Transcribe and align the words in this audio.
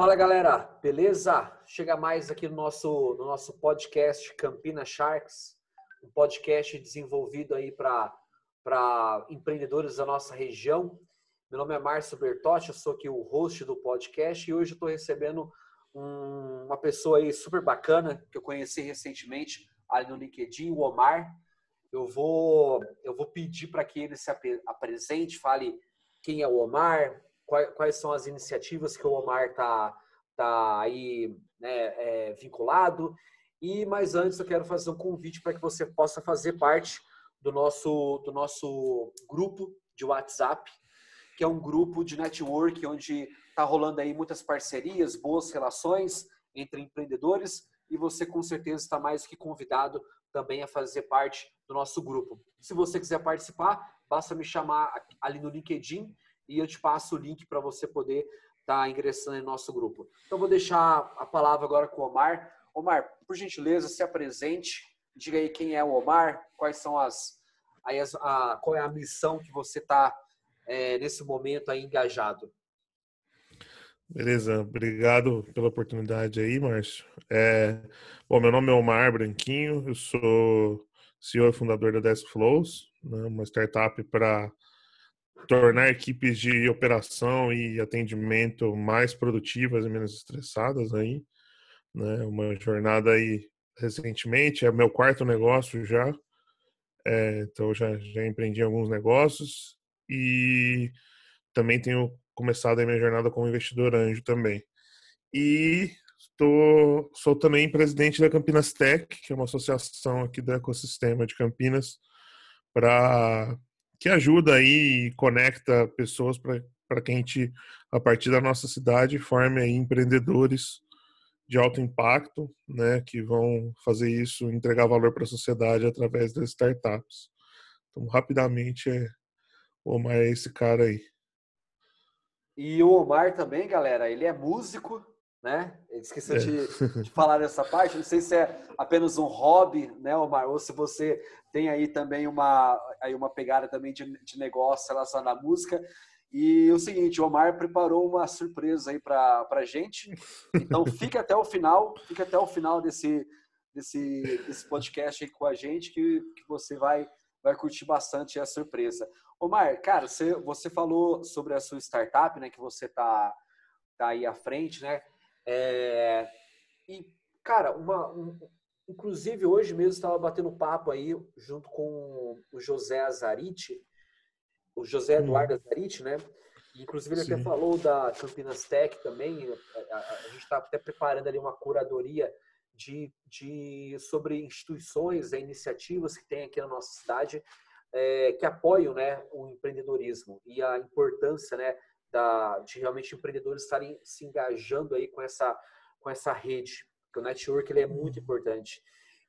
Fala 0.00 0.16
galera, 0.16 0.56
beleza? 0.82 1.52
Chega 1.66 1.94
mais 1.94 2.30
aqui 2.30 2.48
no 2.48 2.56
nosso, 2.56 3.16
no 3.18 3.26
nosso 3.26 3.52
podcast 3.60 4.34
Campina 4.34 4.82
Sharks, 4.82 5.58
um 6.02 6.08
podcast 6.08 6.78
desenvolvido 6.78 7.54
aí 7.54 7.70
para 7.70 9.26
empreendedores 9.28 9.96
da 9.96 10.06
nossa 10.06 10.34
região. 10.34 10.98
Meu 11.50 11.58
nome 11.58 11.74
é 11.74 11.78
Márcio 11.78 12.16
Bertotti, 12.16 12.70
eu 12.70 12.74
sou 12.74 12.94
aqui 12.94 13.10
o 13.10 13.20
host 13.20 13.62
do 13.66 13.76
podcast 13.76 14.48
e 14.50 14.54
hoje 14.54 14.72
eu 14.72 14.76
estou 14.76 14.88
recebendo 14.88 15.52
um, 15.94 16.64
uma 16.64 16.78
pessoa 16.78 17.18
aí 17.18 17.30
super 17.30 17.60
bacana 17.60 18.26
que 18.32 18.38
eu 18.38 18.42
conheci 18.42 18.80
recentemente 18.80 19.68
ali 19.86 20.08
no 20.08 20.16
LinkedIn, 20.16 20.70
o 20.70 20.80
Omar. 20.80 21.30
Eu 21.92 22.06
vou, 22.06 22.82
eu 23.04 23.14
vou 23.14 23.26
pedir 23.26 23.66
para 23.66 23.84
que 23.84 24.00
ele 24.00 24.16
se 24.16 24.30
apresente, 24.66 25.38
fale 25.38 25.78
quem 26.22 26.40
é 26.40 26.48
o 26.48 26.56
Omar, 26.56 27.22
quais, 27.50 27.68
quais 27.74 27.96
são 27.96 28.12
as 28.12 28.28
iniciativas 28.28 28.96
que 28.96 29.04
o 29.04 29.12
Omar 29.12 29.46
está 29.46 29.92
tá 30.36 30.80
aí 30.80 31.36
né, 31.58 32.28
é, 32.28 32.32
vinculado. 32.34 33.12
E 33.60 33.84
mais 33.84 34.14
antes 34.14 34.38
eu 34.38 34.46
quero 34.46 34.64
fazer 34.64 34.90
um 34.90 34.96
convite 34.96 35.42
para 35.42 35.52
que 35.52 35.60
você 35.60 35.84
possa 35.84 36.22
fazer 36.22 36.52
parte 36.54 37.00
do 37.42 37.50
nosso, 37.50 38.18
do 38.24 38.30
nosso 38.30 39.12
grupo 39.28 39.74
de 39.96 40.04
WhatsApp, 40.04 40.70
que 41.36 41.42
é 41.42 41.46
um 41.46 41.60
grupo 41.60 42.04
de 42.04 42.16
network 42.16 42.86
onde 42.86 43.28
está 43.48 43.64
rolando 43.64 44.00
aí 44.00 44.14
muitas 44.14 44.42
parcerias, 44.42 45.16
boas 45.16 45.50
relações 45.50 46.26
entre 46.54 46.80
empreendedores 46.80 47.68
e 47.90 47.96
você 47.96 48.24
com 48.24 48.42
certeza 48.42 48.84
está 48.84 49.00
mais 49.00 49.26
que 49.26 49.36
convidado 49.36 50.00
também 50.32 50.62
a 50.62 50.68
fazer 50.68 51.02
parte 51.02 51.48
do 51.66 51.74
nosso 51.74 52.00
grupo. 52.00 52.40
Se 52.60 52.72
você 52.72 53.00
quiser 53.00 53.18
participar, 53.18 53.84
basta 54.08 54.34
me 54.34 54.44
chamar 54.44 54.92
ali 55.20 55.40
no 55.40 55.50
LinkedIn 55.50 56.14
e 56.50 56.58
eu 56.58 56.66
te 56.66 56.80
passo 56.80 57.14
o 57.14 57.18
link 57.18 57.46
para 57.46 57.60
você 57.60 57.86
poder 57.86 58.26
estar 58.60 58.82
tá 58.82 58.88
ingressando 58.88 59.38
em 59.38 59.42
nosso 59.42 59.72
grupo. 59.72 60.08
Então, 60.26 60.38
vou 60.38 60.48
deixar 60.48 60.98
a 61.16 61.24
palavra 61.24 61.64
agora 61.64 61.86
com 61.86 62.02
o 62.02 62.06
Omar. 62.06 62.52
Omar, 62.74 63.08
por 63.26 63.36
gentileza, 63.36 63.88
se 63.88 64.02
apresente, 64.02 64.82
diga 65.14 65.38
aí 65.38 65.48
quem 65.48 65.76
é 65.76 65.84
o 65.84 65.92
Omar, 65.92 66.44
quais 66.56 66.78
são 66.78 66.98
as, 66.98 67.40
aí 67.84 68.00
as 68.00 68.14
a, 68.16 68.58
qual 68.62 68.74
é 68.74 68.80
a 68.80 68.88
missão 68.88 69.38
que 69.38 69.52
você 69.52 69.78
está 69.78 70.12
é, 70.66 70.98
nesse 70.98 71.24
momento 71.24 71.70
aí 71.70 71.84
engajado. 71.84 72.52
Beleza, 74.08 74.62
obrigado 74.62 75.46
pela 75.54 75.68
oportunidade 75.68 76.40
aí, 76.40 76.58
Márcio. 76.58 77.04
É, 77.30 77.80
bom, 78.28 78.40
meu 78.40 78.50
nome 78.50 78.70
é 78.70 78.74
Omar 78.74 79.12
Branquinho, 79.12 79.84
eu 79.86 79.94
sou 79.94 80.84
CEO 81.20 81.48
e 81.48 81.52
fundador 81.52 81.92
da 81.92 82.00
Desk 82.00 82.28
Flows, 82.28 82.90
né, 83.04 83.24
uma 83.24 83.44
startup 83.44 84.02
para 84.04 84.50
tornar 85.48 85.88
equipes 85.88 86.38
de 86.38 86.68
operação 86.68 87.52
e 87.52 87.80
atendimento 87.80 88.74
mais 88.76 89.14
produtivas 89.14 89.84
e 89.84 89.88
menos 89.88 90.14
estressadas 90.14 90.94
aí, 90.94 91.22
né? 91.94 92.24
Uma 92.24 92.54
jornada 92.58 93.12
aí 93.12 93.48
recentemente, 93.78 94.66
é 94.66 94.70
meu 94.70 94.90
quarto 94.90 95.24
negócio 95.24 95.84
já, 95.84 96.12
é, 97.06 97.40
então 97.42 97.74
já, 97.74 97.98
já 97.98 98.26
empreendi 98.26 98.62
alguns 98.62 98.88
negócios 98.88 99.76
e 100.08 100.90
também 101.54 101.80
tenho 101.80 102.12
começado 102.34 102.80
a 102.80 102.86
minha 102.86 102.98
jornada 102.98 103.30
como 103.30 103.48
investidor 103.48 103.94
anjo 103.94 104.22
também. 104.22 104.62
E 105.32 105.90
estou, 106.18 107.10
sou 107.14 107.36
também 107.36 107.70
presidente 107.70 108.20
da 108.20 108.30
Campinas 108.30 108.72
Tech, 108.72 109.06
que 109.06 109.32
é 109.32 109.34
uma 109.34 109.44
associação 109.44 110.22
aqui 110.22 110.40
do 110.40 110.52
ecossistema 110.52 111.26
de 111.26 111.34
Campinas, 111.34 111.98
para 112.72 113.56
que 114.00 114.08
ajuda 114.08 114.54
aí 114.54 115.08
e 115.08 115.14
conecta 115.14 115.86
pessoas 115.86 116.38
para 116.38 117.02
que 117.02 117.12
a 117.12 117.14
gente, 117.14 117.52
a 117.92 118.00
partir 118.00 118.30
da 118.30 118.40
nossa 118.40 118.66
cidade, 118.66 119.18
forme 119.18 119.60
aí 119.60 119.70
empreendedores 119.70 120.80
de 121.46 121.58
alto 121.58 121.82
impacto, 121.82 122.50
né, 122.66 123.02
que 123.02 123.20
vão 123.20 123.74
fazer 123.84 124.10
isso, 124.10 124.50
entregar 124.50 124.86
valor 124.86 125.12
para 125.12 125.24
a 125.24 125.26
sociedade 125.26 125.84
através 125.84 126.32
das 126.32 126.48
startups. 126.50 127.28
Então, 127.90 128.06
rapidamente, 128.06 128.88
é, 128.88 129.06
o 129.84 129.96
Omar 129.96 130.16
é 130.16 130.30
esse 130.30 130.50
cara 130.50 130.84
aí. 130.84 131.02
E 132.56 132.82
o 132.82 132.90
Omar 132.92 133.36
também, 133.36 133.68
galera, 133.68 134.10
ele 134.10 134.24
é 134.24 134.32
músico, 134.32 135.04
né? 135.42 135.78
Esqueci 135.90 136.34
é. 136.34 136.38
de, 136.38 136.66
de, 137.02 137.10
falar 137.10 137.38
dessa 137.38 137.64
parte. 137.64 137.96
Não 137.96 138.04
sei 138.04 138.20
se 138.20 138.36
é 138.36 138.62
apenas 138.76 139.18
um 139.18 139.24
hobby, 139.24 139.90
né, 140.00 140.16
Omar? 140.16 140.48
Ou 140.48 140.58
se 140.58 140.72
você 140.72 141.20
tem 141.52 141.68
aí 141.68 141.88
também 141.88 142.26
uma, 142.26 142.78
aí 143.00 143.14
uma 143.14 143.30
pegada 143.30 143.68
também 143.68 143.92
de, 143.92 144.04
de 144.22 144.38
negócio 144.38 144.88
relacionada 144.88 145.38
à 145.38 145.42
música. 145.42 145.80
E 146.32 146.70
o 146.70 146.78
seguinte, 146.78 147.20
o 147.20 147.26
Omar 147.26 147.56
preparou 147.56 148.08
uma 148.08 148.26
surpresa 148.26 148.92
aí 148.92 149.00
para 149.00 149.46
a 149.50 149.64
gente. 149.64 150.12
Então 150.54 150.84
fica 150.86 151.20
até 151.20 151.34
o 151.34 151.44
final, 151.44 151.94
fica 152.06 152.22
até 152.22 152.38
o 152.38 152.46
final 152.46 152.80
desse, 152.80 153.26
desse, 153.74 154.22
desse 154.46 154.68
podcast 154.68 155.24
aí 155.24 155.30
com 155.30 155.46
a 155.46 155.54
gente, 155.54 155.92
que, 155.92 156.20
que 156.36 156.46
você 156.46 156.76
vai, 156.76 157.08
vai 157.42 157.56
curtir 157.56 157.84
bastante 157.84 158.38
a 158.38 158.46
surpresa. 158.46 159.08
Omar, 159.40 159.80
cara, 159.80 160.06
você, 160.06 160.34
você 160.34 160.70
falou 160.70 161.24
sobre 161.24 161.54
a 161.54 161.60
sua 161.60 161.78
startup, 161.78 162.38
né? 162.38 162.50
Que 162.50 162.60
você 162.60 162.86
tá, 162.86 163.34
tá 163.98 164.08
aí 164.08 164.24
à 164.24 164.34
frente, 164.34 164.82
né? 164.82 165.00
É, 165.52 166.30
e, 166.88 167.04
cara, 167.42 167.76
uma, 167.76 168.08
um, 168.12 168.38
inclusive 168.88 169.44
hoje 169.44 169.74
mesmo 169.74 169.90
estava 169.90 170.16
batendo 170.16 170.52
papo 170.52 170.92
aí 170.92 171.12
junto 171.36 171.68
com 171.68 172.40
o 172.52 172.60
José 172.60 173.00
Azarite, 173.00 173.76
o 174.76 174.84
José 174.84 175.18
hum. 175.18 175.24
Eduardo 175.24 175.54
Azarite, 175.54 176.04
né? 176.04 176.18
Inclusive 176.76 177.16
ele 177.16 177.24
Sim. 177.24 177.34
até 177.34 177.42
falou 177.42 177.76
da 177.76 178.12
Campinas 178.12 178.62
Tech 178.62 178.96
também. 179.02 179.52
A, 179.90 179.96
a, 179.96 179.98
a 179.98 180.28
gente 180.28 180.44
está 180.44 180.58
até 180.58 180.78
preparando 180.78 181.26
ali 181.26 181.36
uma 181.36 181.52
curadoria 181.52 182.32
de, 182.72 183.12
de 183.26 183.98
sobre 183.98 184.40
instituições 184.40 185.32
e 185.32 185.38
iniciativas 185.38 186.16
que 186.16 186.28
tem 186.28 186.44
aqui 186.44 186.60
na 186.60 186.68
nossa 186.68 186.92
cidade 186.92 187.42
é, 187.92 188.32
que 188.34 188.46
apoiam 188.46 188.94
né, 188.94 189.20
o 189.32 189.48
empreendedorismo 189.48 190.40
e 190.46 190.62
a 190.62 190.78
importância 190.78 191.56
né, 191.56 191.76
da, 192.10 192.58
de 192.60 192.78
realmente 192.78 193.14
empreendedores 193.14 193.62
estarem 193.62 193.98
se 194.02 194.24
engajando 194.24 194.94
aí 194.94 195.08
com 195.08 195.22
essa, 195.22 195.58
com 196.00 196.10
essa 196.10 196.32
rede, 196.32 196.86
porque 197.06 197.20
o 197.20 197.22
network 197.22 197.70
ele 197.72 197.80
é 197.80 197.86
muito 197.86 198.16
uhum. 198.16 198.22
importante. 198.22 198.82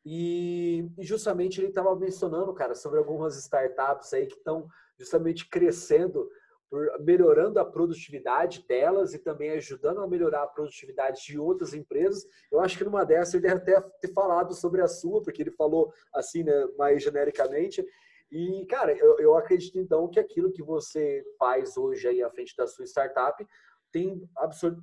E, 0.05 0.89
e 0.97 1.03
justamente 1.03 1.59
ele 1.59 1.67
estava 1.67 1.95
mencionando, 1.95 2.53
cara, 2.53 2.73
sobre 2.73 2.97
algumas 2.97 3.37
startups 3.37 4.13
aí 4.13 4.25
que 4.25 4.35
estão 4.35 4.67
justamente 4.97 5.47
crescendo, 5.47 6.27
por, 6.69 6.87
melhorando 7.01 7.59
a 7.59 7.65
produtividade 7.65 8.65
delas 8.67 9.13
e 9.13 9.19
também 9.19 9.51
ajudando 9.51 10.01
a 10.01 10.07
melhorar 10.07 10.43
a 10.43 10.47
produtividade 10.47 11.21
de 11.25 11.37
outras 11.37 11.73
empresas. 11.73 12.25
Eu 12.51 12.61
acho 12.61 12.77
que 12.77 12.83
numa 12.83 13.03
dessas 13.03 13.33
ele 13.33 13.43
deve 13.43 13.55
até 13.55 13.81
ter 13.99 14.13
falado 14.13 14.55
sobre 14.55 14.81
a 14.81 14.87
sua, 14.87 15.21
porque 15.21 15.41
ele 15.41 15.51
falou 15.51 15.93
assim, 16.13 16.43
né, 16.43 16.67
mais 16.77 17.03
genericamente. 17.03 17.85
E, 18.31 18.65
cara, 18.67 18.93
eu, 18.93 19.19
eu 19.19 19.35
acredito 19.35 19.77
então 19.77 20.09
que 20.09 20.19
aquilo 20.19 20.51
que 20.51 20.63
você 20.63 21.23
faz 21.37 21.75
hoje 21.75 22.07
aí 22.07 22.23
à 22.23 22.29
frente 22.29 22.55
da 22.55 22.65
sua 22.65 22.85
startup 22.85 23.45
tem 23.91 24.23
absolut, 24.37 24.79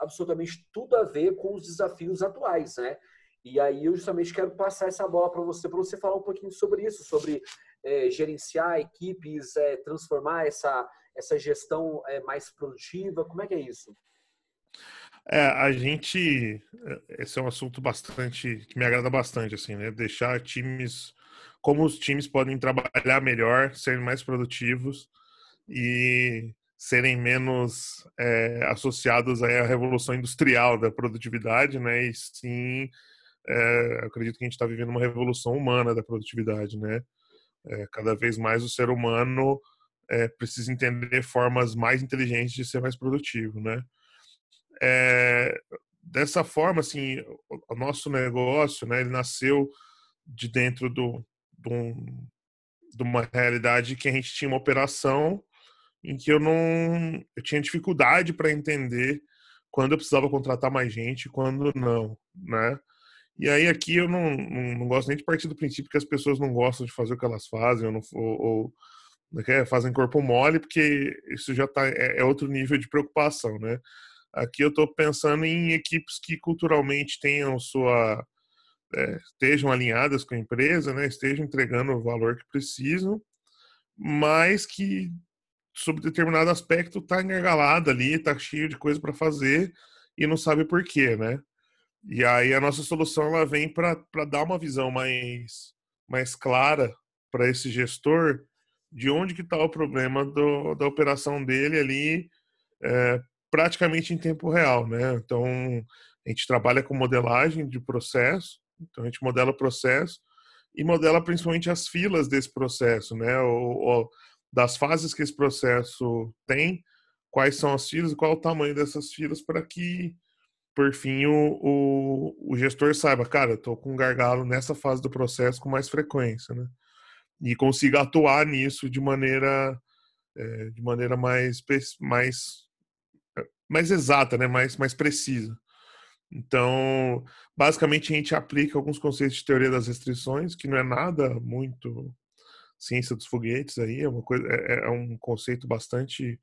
absolutamente 0.00 0.66
tudo 0.72 0.96
a 0.96 1.04
ver 1.04 1.36
com 1.36 1.54
os 1.54 1.62
desafios 1.62 2.22
atuais, 2.22 2.76
né? 2.76 2.98
E 3.44 3.60
aí 3.60 3.84
eu 3.84 3.94
justamente 3.94 4.34
quero 4.34 4.50
passar 4.56 4.88
essa 4.88 5.06
bola 5.06 5.30
para 5.30 5.40
você, 5.42 5.68
para 5.68 5.78
você 5.78 5.96
falar 5.96 6.16
um 6.16 6.22
pouquinho 6.22 6.50
sobre 6.50 6.84
isso, 6.84 7.04
sobre 7.04 7.40
é, 7.84 8.10
gerenciar 8.10 8.80
equipes, 8.80 9.56
é, 9.56 9.76
transformar 9.76 10.46
essa, 10.46 10.88
essa 11.16 11.38
gestão 11.38 12.02
é, 12.08 12.20
mais 12.22 12.50
produtiva. 12.50 13.24
Como 13.24 13.40
é 13.40 13.46
que 13.46 13.54
é 13.54 13.60
isso? 13.60 13.96
É, 15.30 15.46
a 15.46 15.70
gente, 15.70 16.60
esse 17.10 17.38
é 17.38 17.42
um 17.42 17.46
assunto 17.46 17.80
bastante 17.80 18.66
que 18.66 18.78
me 18.78 18.84
agrada 18.84 19.08
bastante, 19.08 19.54
assim, 19.54 19.76
né? 19.76 19.90
Deixar 19.92 20.40
times 20.42 21.14
como 21.60 21.84
os 21.84 21.98
times 21.98 22.26
podem 22.26 22.58
trabalhar 22.58 23.20
melhor, 23.20 23.74
serem 23.74 24.00
mais 24.00 24.22
produtivos 24.22 25.08
e 25.68 26.54
serem 26.76 27.16
menos 27.16 28.06
é, 28.18 28.64
associados 28.70 29.42
à 29.42 29.62
revolução 29.62 30.14
industrial 30.14 30.78
da 30.78 30.90
produtividade, 30.90 31.78
né? 31.78 32.04
E 32.04 32.14
sim, 32.14 32.88
é, 33.48 34.00
acredito 34.04 34.38
que 34.38 34.44
a 34.44 34.46
gente 34.46 34.52
está 34.52 34.66
vivendo 34.66 34.90
uma 34.90 35.00
revolução 35.00 35.54
humana 35.54 35.94
da 35.94 36.02
produtividade, 36.02 36.78
né? 36.78 37.02
É, 37.66 37.86
cada 37.92 38.14
vez 38.14 38.38
mais 38.38 38.62
o 38.62 38.68
ser 38.68 38.90
humano 38.90 39.60
é, 40.08 40.28
precisa 40.28 40.72
entender 40.72 41.22
formas 41.22 41.74
mais 41.74 42.02
inteligentes 42.02 42.54
de 42.54 42.64
ser 42.64 42.80
mais 42.80 42.96
produtivo, 42.96 43.60
né? 43.60 43.82
É, 44.80 45.60
dessa 46.00 46.44
forma, 46.44 46.80
assim, 46.80 47.20
o, 47.68 47.74
nosso 47.74 48.08
negócio, 48.10 48.86
né? 48.86 49.00
Ele 49.00 49.10
nasceu 49.10 49.68
de 50.28 50.48
dentro 50.48 50.90
do, 50.90 51.24
de, 51.58 51.72
um, 51.72 52.26
de 52.94 53.02
uma 53.02 53.28
realidade 53.32 53.96
que 53.96 54.08
a 54.08 54.12
gente 54.12 54.32
tinha 54.34 54.48
uma 54.48 54.58
operação 54.58 55.42
em 56.04 56.16
que 56.16 56.30
eu 56.30 56.38
não 56.38 57.24
eu 57.36 57.42
tinha 57.42 57.60
dificuldade 57.60 58.32
para 58.32 58.52
entender 58.52 59.20
quando 59.70 59.92
eu 59.92 59.98
precisava 59.98 60.30
contratar 60.30 60.70
mais 60.70 60.92
gente 60.92 61.28
quando 61.28 61.72
não, 61.74 62.16
né? 62.34 62.78
E 63.38 63.48
aí 63.48 63.68
aqui 63.68 63.96
eu 63.96 64.08
não, 64.08 64.36
não, 64.36 64.78
não, 64.78 64.88
gosto 64.88 65.08
nem 65.08 65.16
de 65.16 65.24
partir 65.24 65.46
do 65.46 65.54
princípio 65.54 65.90
que 65.90 65.96
as 65.96 66.04
pessoas 66.04 66.40
não 66.40 66.52
gostam 66.52 66.84
de 66.84 66.92
fazer 66.92 67.14
o 67.14 67.18
que 67.18 67.24
elas 67.24 67.46
fazem 67.46 67.86
ou, 67.86 67.92
não, 67.92 68.00
ou, 68.12 68.42
ou 68.42 68.74
né, 69.32 69.64
fazem 69.64 69.92
corpo 69.92 70.20
mole, 70.20 70.58
porque 70.58 71.16
isso 71.30 71.54
já 71.54 71.66
tá, 71.68 71.86
é, 71.86 72.18
é, 72.18 72.24
outro 72.24 72.48
nível 72.48 72.76
de 72.78 72.88
preocupação, 72.88 73.56
né? 73.58 73.78
Aqui 74.32 74.62
eu 74.62 74.68
estou 74.68 74.92
pensando 74.92 75.44
em 75.44 75.72
equipes 75.72 76.18
que 76.22 76.36
culturalmente 76.38 77.18
tenham 77.20 77.58
sua 77.58 78.24
é, 78.94 79.16
estejam 79.16 79.70
alinhadas 79.70 80.24
com 80.24 80.34
a 80.34 80.38
empresa, 80.38 80.94
né, 80.94 81.06
estejam 81.06 81.44
entregando 81.44 81.92
o 81.92 82.02
valor 82.02 82.36
que 82.36 82.48
precisam, 82.50 83.20
mas 83.96 84.64
que 84.64 85.10
sobre 85.74 86.02
determinado 86.02 86.50
aspecto 86.50 86.98
está 86.98 87.22
engargalado 87.22 87.90
ali, 87.90 88.14
está 88.14 88.36
cheio 88.38 88.68
de 88.68 88.76
coisa 88.76 89.00
para 89.00 89.12
fazer 89.12 89.72
e 90.16 90.26
não 90.26 90.36
sabe 90.36 90.64
por 90.64 90.82
quê, 90.82 91.16
né? 91.16 91.40
E 92.04 92.24
aí 92.24 92.54
a 92.54 92.60
nossa 92.60 92.82
solução 92.82 93.26
ela 93.26 93.46
vem 93.46 93.72
para 93.72 93.96
dar 94.28 94.42
uma 94.42 94.58
visão 94.58 94.90
mais, 94.90 95.74
mais 96.08 96.34
clara 96.34 96.94
para 97.30 97.48
esse 97.48 97.70
gestor 97.70 98.44
de 98.90 99.10
onde 99.10 99.34
que 99.34 99.42
está 99.42 99.56
o 99.56 99.68
problema 99.68 100.24
do, 100.24 100.74
da 100.74 100.86
operação 100.86 101.44
dele 101.44 101.78
ali 101.78 102.30
é, 102.82 103.20
praticamente 103.50 104.14
em 104.14 104.18
tempo 104.18 104.50
real, 104.50 104.86
né? 104.86 105.14
Então 105.14 105.44
a 106.26 106.30
gente 106.30 106.46
trabalha 106.46 106.82
com 106.82 106.94
modelagem 106.94 107.68
de 107.68 107.80
processo, 107.80 108.58
então 108.80 109.04
a 109.04 109.06
gente 109.06 109.22
modela 109.22 109.50
o 109.50 109.56
processo 109.56 110.20
e 110.74 110.84
modela 110.84 111.22
principalmente 111.22 111.70
as 111.70 111.88
filas 111.88 112.28
desse 112.28 112.52
processo, 112.52 113.16
né? 113.16 113.38
O, 113.40 114.08
das 114.52 114.76
fases 114.76 115.12
que 115.12 115.22
esse 115.22 115.34
processo 115.34 116.34
tem, 116.46 116.82
quais 117.30 117.56
são 117.56 117.74
as 117.74 117.88
filas 117.88 118.12
e 118.12 118.16
qual 118.16 118.32
é 118.32 118.34
o 118.34 118.40
tamanho 118.40 118.74
dessas 118.74 119.12
filas 119.12 119.42
para 119.42 119.62
que, 119.62 120.14
por 120.74 120.94
fim, 120.94 121.26
o, 121.26 121.58
o, 121.60 122.52
o 122.52 122.56
gestor 122.56 122.94
saiba, 122.94 123.26
cara, 123.26 123.54
estou 123.54 123.76
com 123.76 123.96
gargalo 123.96 124.44
nessa 124.44 124.74
fase 124.74 125.02
do 125.02 125.10
processo 125.10 125.60
com 125.60 125.68
mais 125.68 125.88
frequência, 125.88 126.54
né? 126.54 126.66
E 127.40 127.54
consiga 127.54 128.00
atuar 128.00 128.46
nisso 128.46 128.90
de 128.90 129.00
maneira, 129.00 129.80
é, 130.36 130.70
de 130.70 130.82
maneira 130.82 131.16
mais, 131.16 131.62
mais, 132.00 132.64
mais 133.68 133.90
exata, 133.90 134.36
né? 134.36 134.48
mais, 134.48 134.76
mais 134.76 134.92
precisa. 134.92 135.56
Então, 136.30 137.24
basicamente, 137.56 138.12
a 138.12 138.16
gente 138.16 138.34
aplica 138.34 138.76
alguns 138.76 138.98
conceitos 138.98 139.36
de 139.36 139.44
teoria 139.44 139.70
das 139.70 139.86
restrições, 139.86 140.54
que 140.54 140.68
não 140.68 140.76
é 140.76 140.82
nada 140.82 141.40
muito 141.40 142.14
ciência 142.78 143.16
dos 143.16 143.26
foguetes 143.26 143.78
aí, 143.78 144.02
é 144.02 144.08
uma 144.08 144.22
coisa, 144.22 144.46
é, 144.46 144.84
é 144.84 144.90
um 144.90 145.16
conceito 145.18 145.66
bastante, 145.66 146.38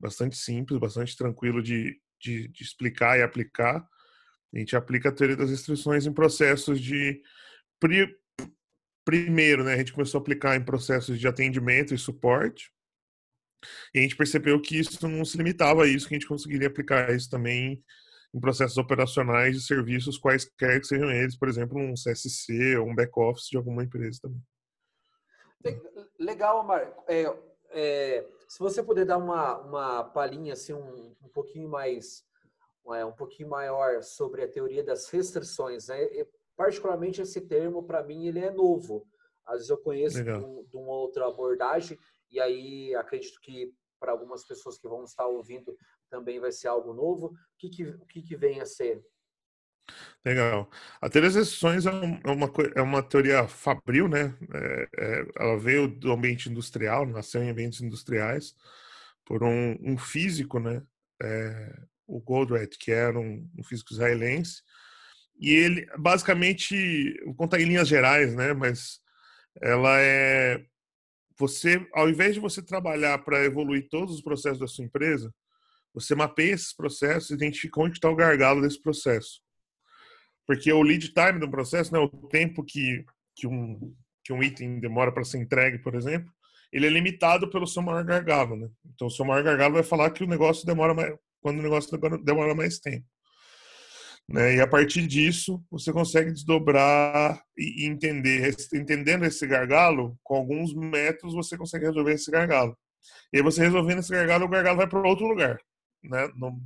bastante 0.00 0.36
simples, 0.36 0.80
bastante 0.80 1.16
tranquilo 1.16 1.62
de, 1.62 2.00
de, 2.20 2.48
de, 2.48 2.62
explicar 2.62 3.18
e 3.18 3.22
aplicar. 3.22 3.86
A 4.52 4.58
gente 4.58 4.74
aplica 4.74 5.10
a 5.10 5.12
teoria 5.12 5.36
das 5.36 5.50
restrições 5.50 6.06
em 6.06 6.12
processos 6.12 6.80
de 6.80 7.22
pri, 7.78 8.08
primeiro, 9.04 9.62
né? 9.62 9.74
A 9.74 9.78
gente 9.78 9.92
começou 9.92 10.18
a 10.18 10.22
aplicar 10.22 10.56
em 10.56 10.64
processos 10.64 11.20
de 11.20 11.28
atendimento 11.28 11.94
e 11.94 11.98
suporte. 11.98 12.72
E 13.94 13.98
a 13.98 14.02
gente 14.02 14.16
percebeu 14.16 14.60
que 14.60 14.78
isso 14.78 15.06
não 15.06 15.24
se 15.24 15.36
limitava 15.36 15.84
a 15.84 15.86
isso, 15.86 16.08
que 16.08 16.14
a 16.14 16.18
gente 16.18 16.26
conseguiria 16.26 16.68
aplicar 16.68 17.14
isso 17.14 17.28
também 17.30 17.72
em 17.72 17.82
processos 18.38 18.76
operacionais 18.76 19.56
de 19.56 19.62
serviços 19.62 20.18
quaisquer 20.18 20.80
que 20.80 20.86
sejam 20.86 21.10
eles, 21.10 21.36
por 21.36 21.48
exemplo, 21.48 21.78
um 21.78 21.94
CSC 21.94 22.76
ou 22.76 22.88
um 22.88 22.94
back-office 22.94 23.48
de 23.48 23.56
alguma 23.56 23.82
empresa 23.82 24.20
também. 24.22 24.42
Legal, 26.18 26.60
Omar. 26.60 26.94
É, 27.08 27.24
é, 27.70 28.26
se 28.48 28.58
você 28.58 28.82
puder 28.82 29.04
dar 29.04 29.18
uma, 29.18 29.58
uma 29.58 30.04
palhinha 30.04 30.52
assim, 30.52 30.72
um, 30.72 31.14
um 31.22 31.28
pouquinho 31.28 31.68
mais 31.68 32.24
é, 32.94 33.04
um 33.04 33.12
pouquinho 33.12 33.48
maior 33.48 34.02
sobre 34.02 34.42
a 34.42 34.48
teoria 34.48 34.82
das 34.82 35.08
restrições, 35.08 35.88
né? 35.88 35.98
particularmente 36.56 37.22
esse 37.22 37.40
termo 37.40 37.82
para 37.82 38.02
mim 38.02 38.26
ele 38.26 38.40
é 38.40 38.50
novo. 38.50 39.06
Às 39.46 39.56
vezes 39.56 39.70
eu 39.70 39.78
conheço 39.78 40.22
de, 40.22 40.30
um, 40.30 40.64
de 40.64 40.76
uma 40.76 40.92
outra 40.92 41.26
abordagem 41.26 41.98
e 42.30 42.40
aí 42.40 42.94
acredito 42.94 43.40
que 43.40 43.72
para 43.98 44.12
algumas 44.12 44.44
pessoas 44.44 44.78
que 44.78 44.88
vão 44.88 45.04
estar 45.04 45.26
ouvindo 45.26 45.76
também 46.10 46.40
vai 46.40 46.52
ser 46.52 46.68
algo 46.68 46.92
novo. 46.92 47.26
O 47.26 47.34
que, 47.58 47.70
que, 47.70 47.84
o 47.84 48.06
que, 48.06 48.22
que 48.22 48.36
vem 48.36 48.60
a 48.60 48.66
ser? 48.66 49.02
Legal. 50.24 50.70
A 51.00 51.08
teoria 51.08 51.30
das 51.30 51.48
exceções 51.48 51.86
é, 51.86 51.90
é 51.90 52.30
uma, 52.30 52.52
é 52.74 52.82
uma 52.82 53.02
teoria 53.02 53.46
fabril, 53.48 54.08
né? 54.08 54.36
É, 54.52 54.88
é, 54.98 55.26
ela 55.38 55.58
veio 55.58 55.88
do 55.88 56.12
ambiente 56.12 56.48
industrial, 56.48 57.06
nasceu 57.06 57.42
em 57.42 57.50
ambientes 57.50 57.80
industriais, 57.80 58.54
por 59.24 59.42
um, 59.42 59.76
um 59.80 59.96
físico, 59.96 60.58
né? 60.58 60.82
É, 61.22 61.74
o 62.06 62.20
Goldratt, 62.20 62.76
que 62.78 62.90
era 62.90 63.18
um, 63.18 63.48
um, 63.58 63.62
físico 63.64 63.92
israelense. 63.92 64.62
E 65.38 65.54
ele, 65.54 65.86
basicamente, 65.98 67.18
vou 67.24 67.34
contar 67.34 67.60
em 67.60 67.64
linhas 67.64 67.88
gerais, 67.88 68.34
né? 68.34 68.52
Mas 68.52 69.00
ela 69.60 70.00
é. 70.00 70.62
Você, 71.38 71.86
ao 71.94 72.08
invés 72.08 72.34
de 72.34 72.40
você 72.40 72.62
trabalhar 72.62 73.18
para 73.24 73.44
evoluir 73.44 73.88
todos 73.88 74.14
os 74.16 74.22
processos 74.22 74.58
da 74.58 74.66
sua 74.66 74.84
empresa, 74.84 75.32
você 75.94 76.14
mapeia 76.14 76.54
esses 76.54 76.74
processos 76.74 77.30
identifica 77.30 77.80
onde 77.80 77.94
está 77.94 78.08
o 78.08 78.16
gargalo 78.16 78.62
desse 78.62 78.80
processo. 78.80 79.40
Porque 80.46 80.72
o 80.72 80.82
lead 80.82 81.12
time 81.12 81.38
do 81.38 81.50
processo, 81.50 81.92
né, 81.92 81.98
o 81.98 82.08
tempo 82.08 82.64
que, 82.64 83.04
que, 83.36 83.46
um, 83.46 83.94
que 84.24 84.32
um 84.32 84.42
item 84.42 84.80
demora 84.80 85.12
para 85.12 85.24
ser 85.24 85.38
entregue, 85.38 85.78
por 85.78 85.94
exemplo, 85.94 86.32
ele 86.72 86.86
é 86.86 86.90
limitado 86.90 87.50
pelo 87.50 87.66
seu 87.66 87.82
maior 87.82 88.04
gargalo. 88.04 88.56
Né? 88.56 88.68
Então, 88.94 89.08
o 89.08 89.10
seu 89.10 89.24
maior 89.24 89.42
gargalo 89.42 89.74
vai 89.74 89.82
falar 89.82 90.10
que 90.10 90.24
o 90.24 90.28
negócio 90.28 90.66
demora 90.66 90.94
mais, 90.94 91.14
quando 91.40 91.58
o 91.58 91.62
negócio 91.62 91.96
demora 92.24 92.54
mais 92.54 92.78
tempo. 92.78 93.06
Né? 94.28 94.56
E 94.56 94.60
a 94.60 94.66
partir 94.66 95.06
disso, 95.06 95.62
você 95.70 95.92
consegue 95.92 96.32
desdobrar 96.32 97.42
e 97.56 97.86
entender. 97.86 98.54
Entendendo 98.72 99.24
esse 99.24 99.44
gargalo, 99.46 100.16
com 100.22 100.36
alguns 100.36 100.72
métodos 100.74 101.34
você 101.34 101.56
consegue 101.56 101.86
resolver 101.86 102.12
esse 102.12 102.30
gargalo. 102.30 102.76
E 103.32 103.38
aí 103.38 103.42
você 103.42 103.62
resolvendo 103.62 103.98
esse 103.98 104.12
gargalo, 104.12 104.44
o 104.44 104.48
gargalo 104.48 104.76
vai 104.76 104.86
para 104.86 105.08
outro 105.08 105.26
lugar 105.26 105.60
né? 106.02 106.28
No, 106.36 106.60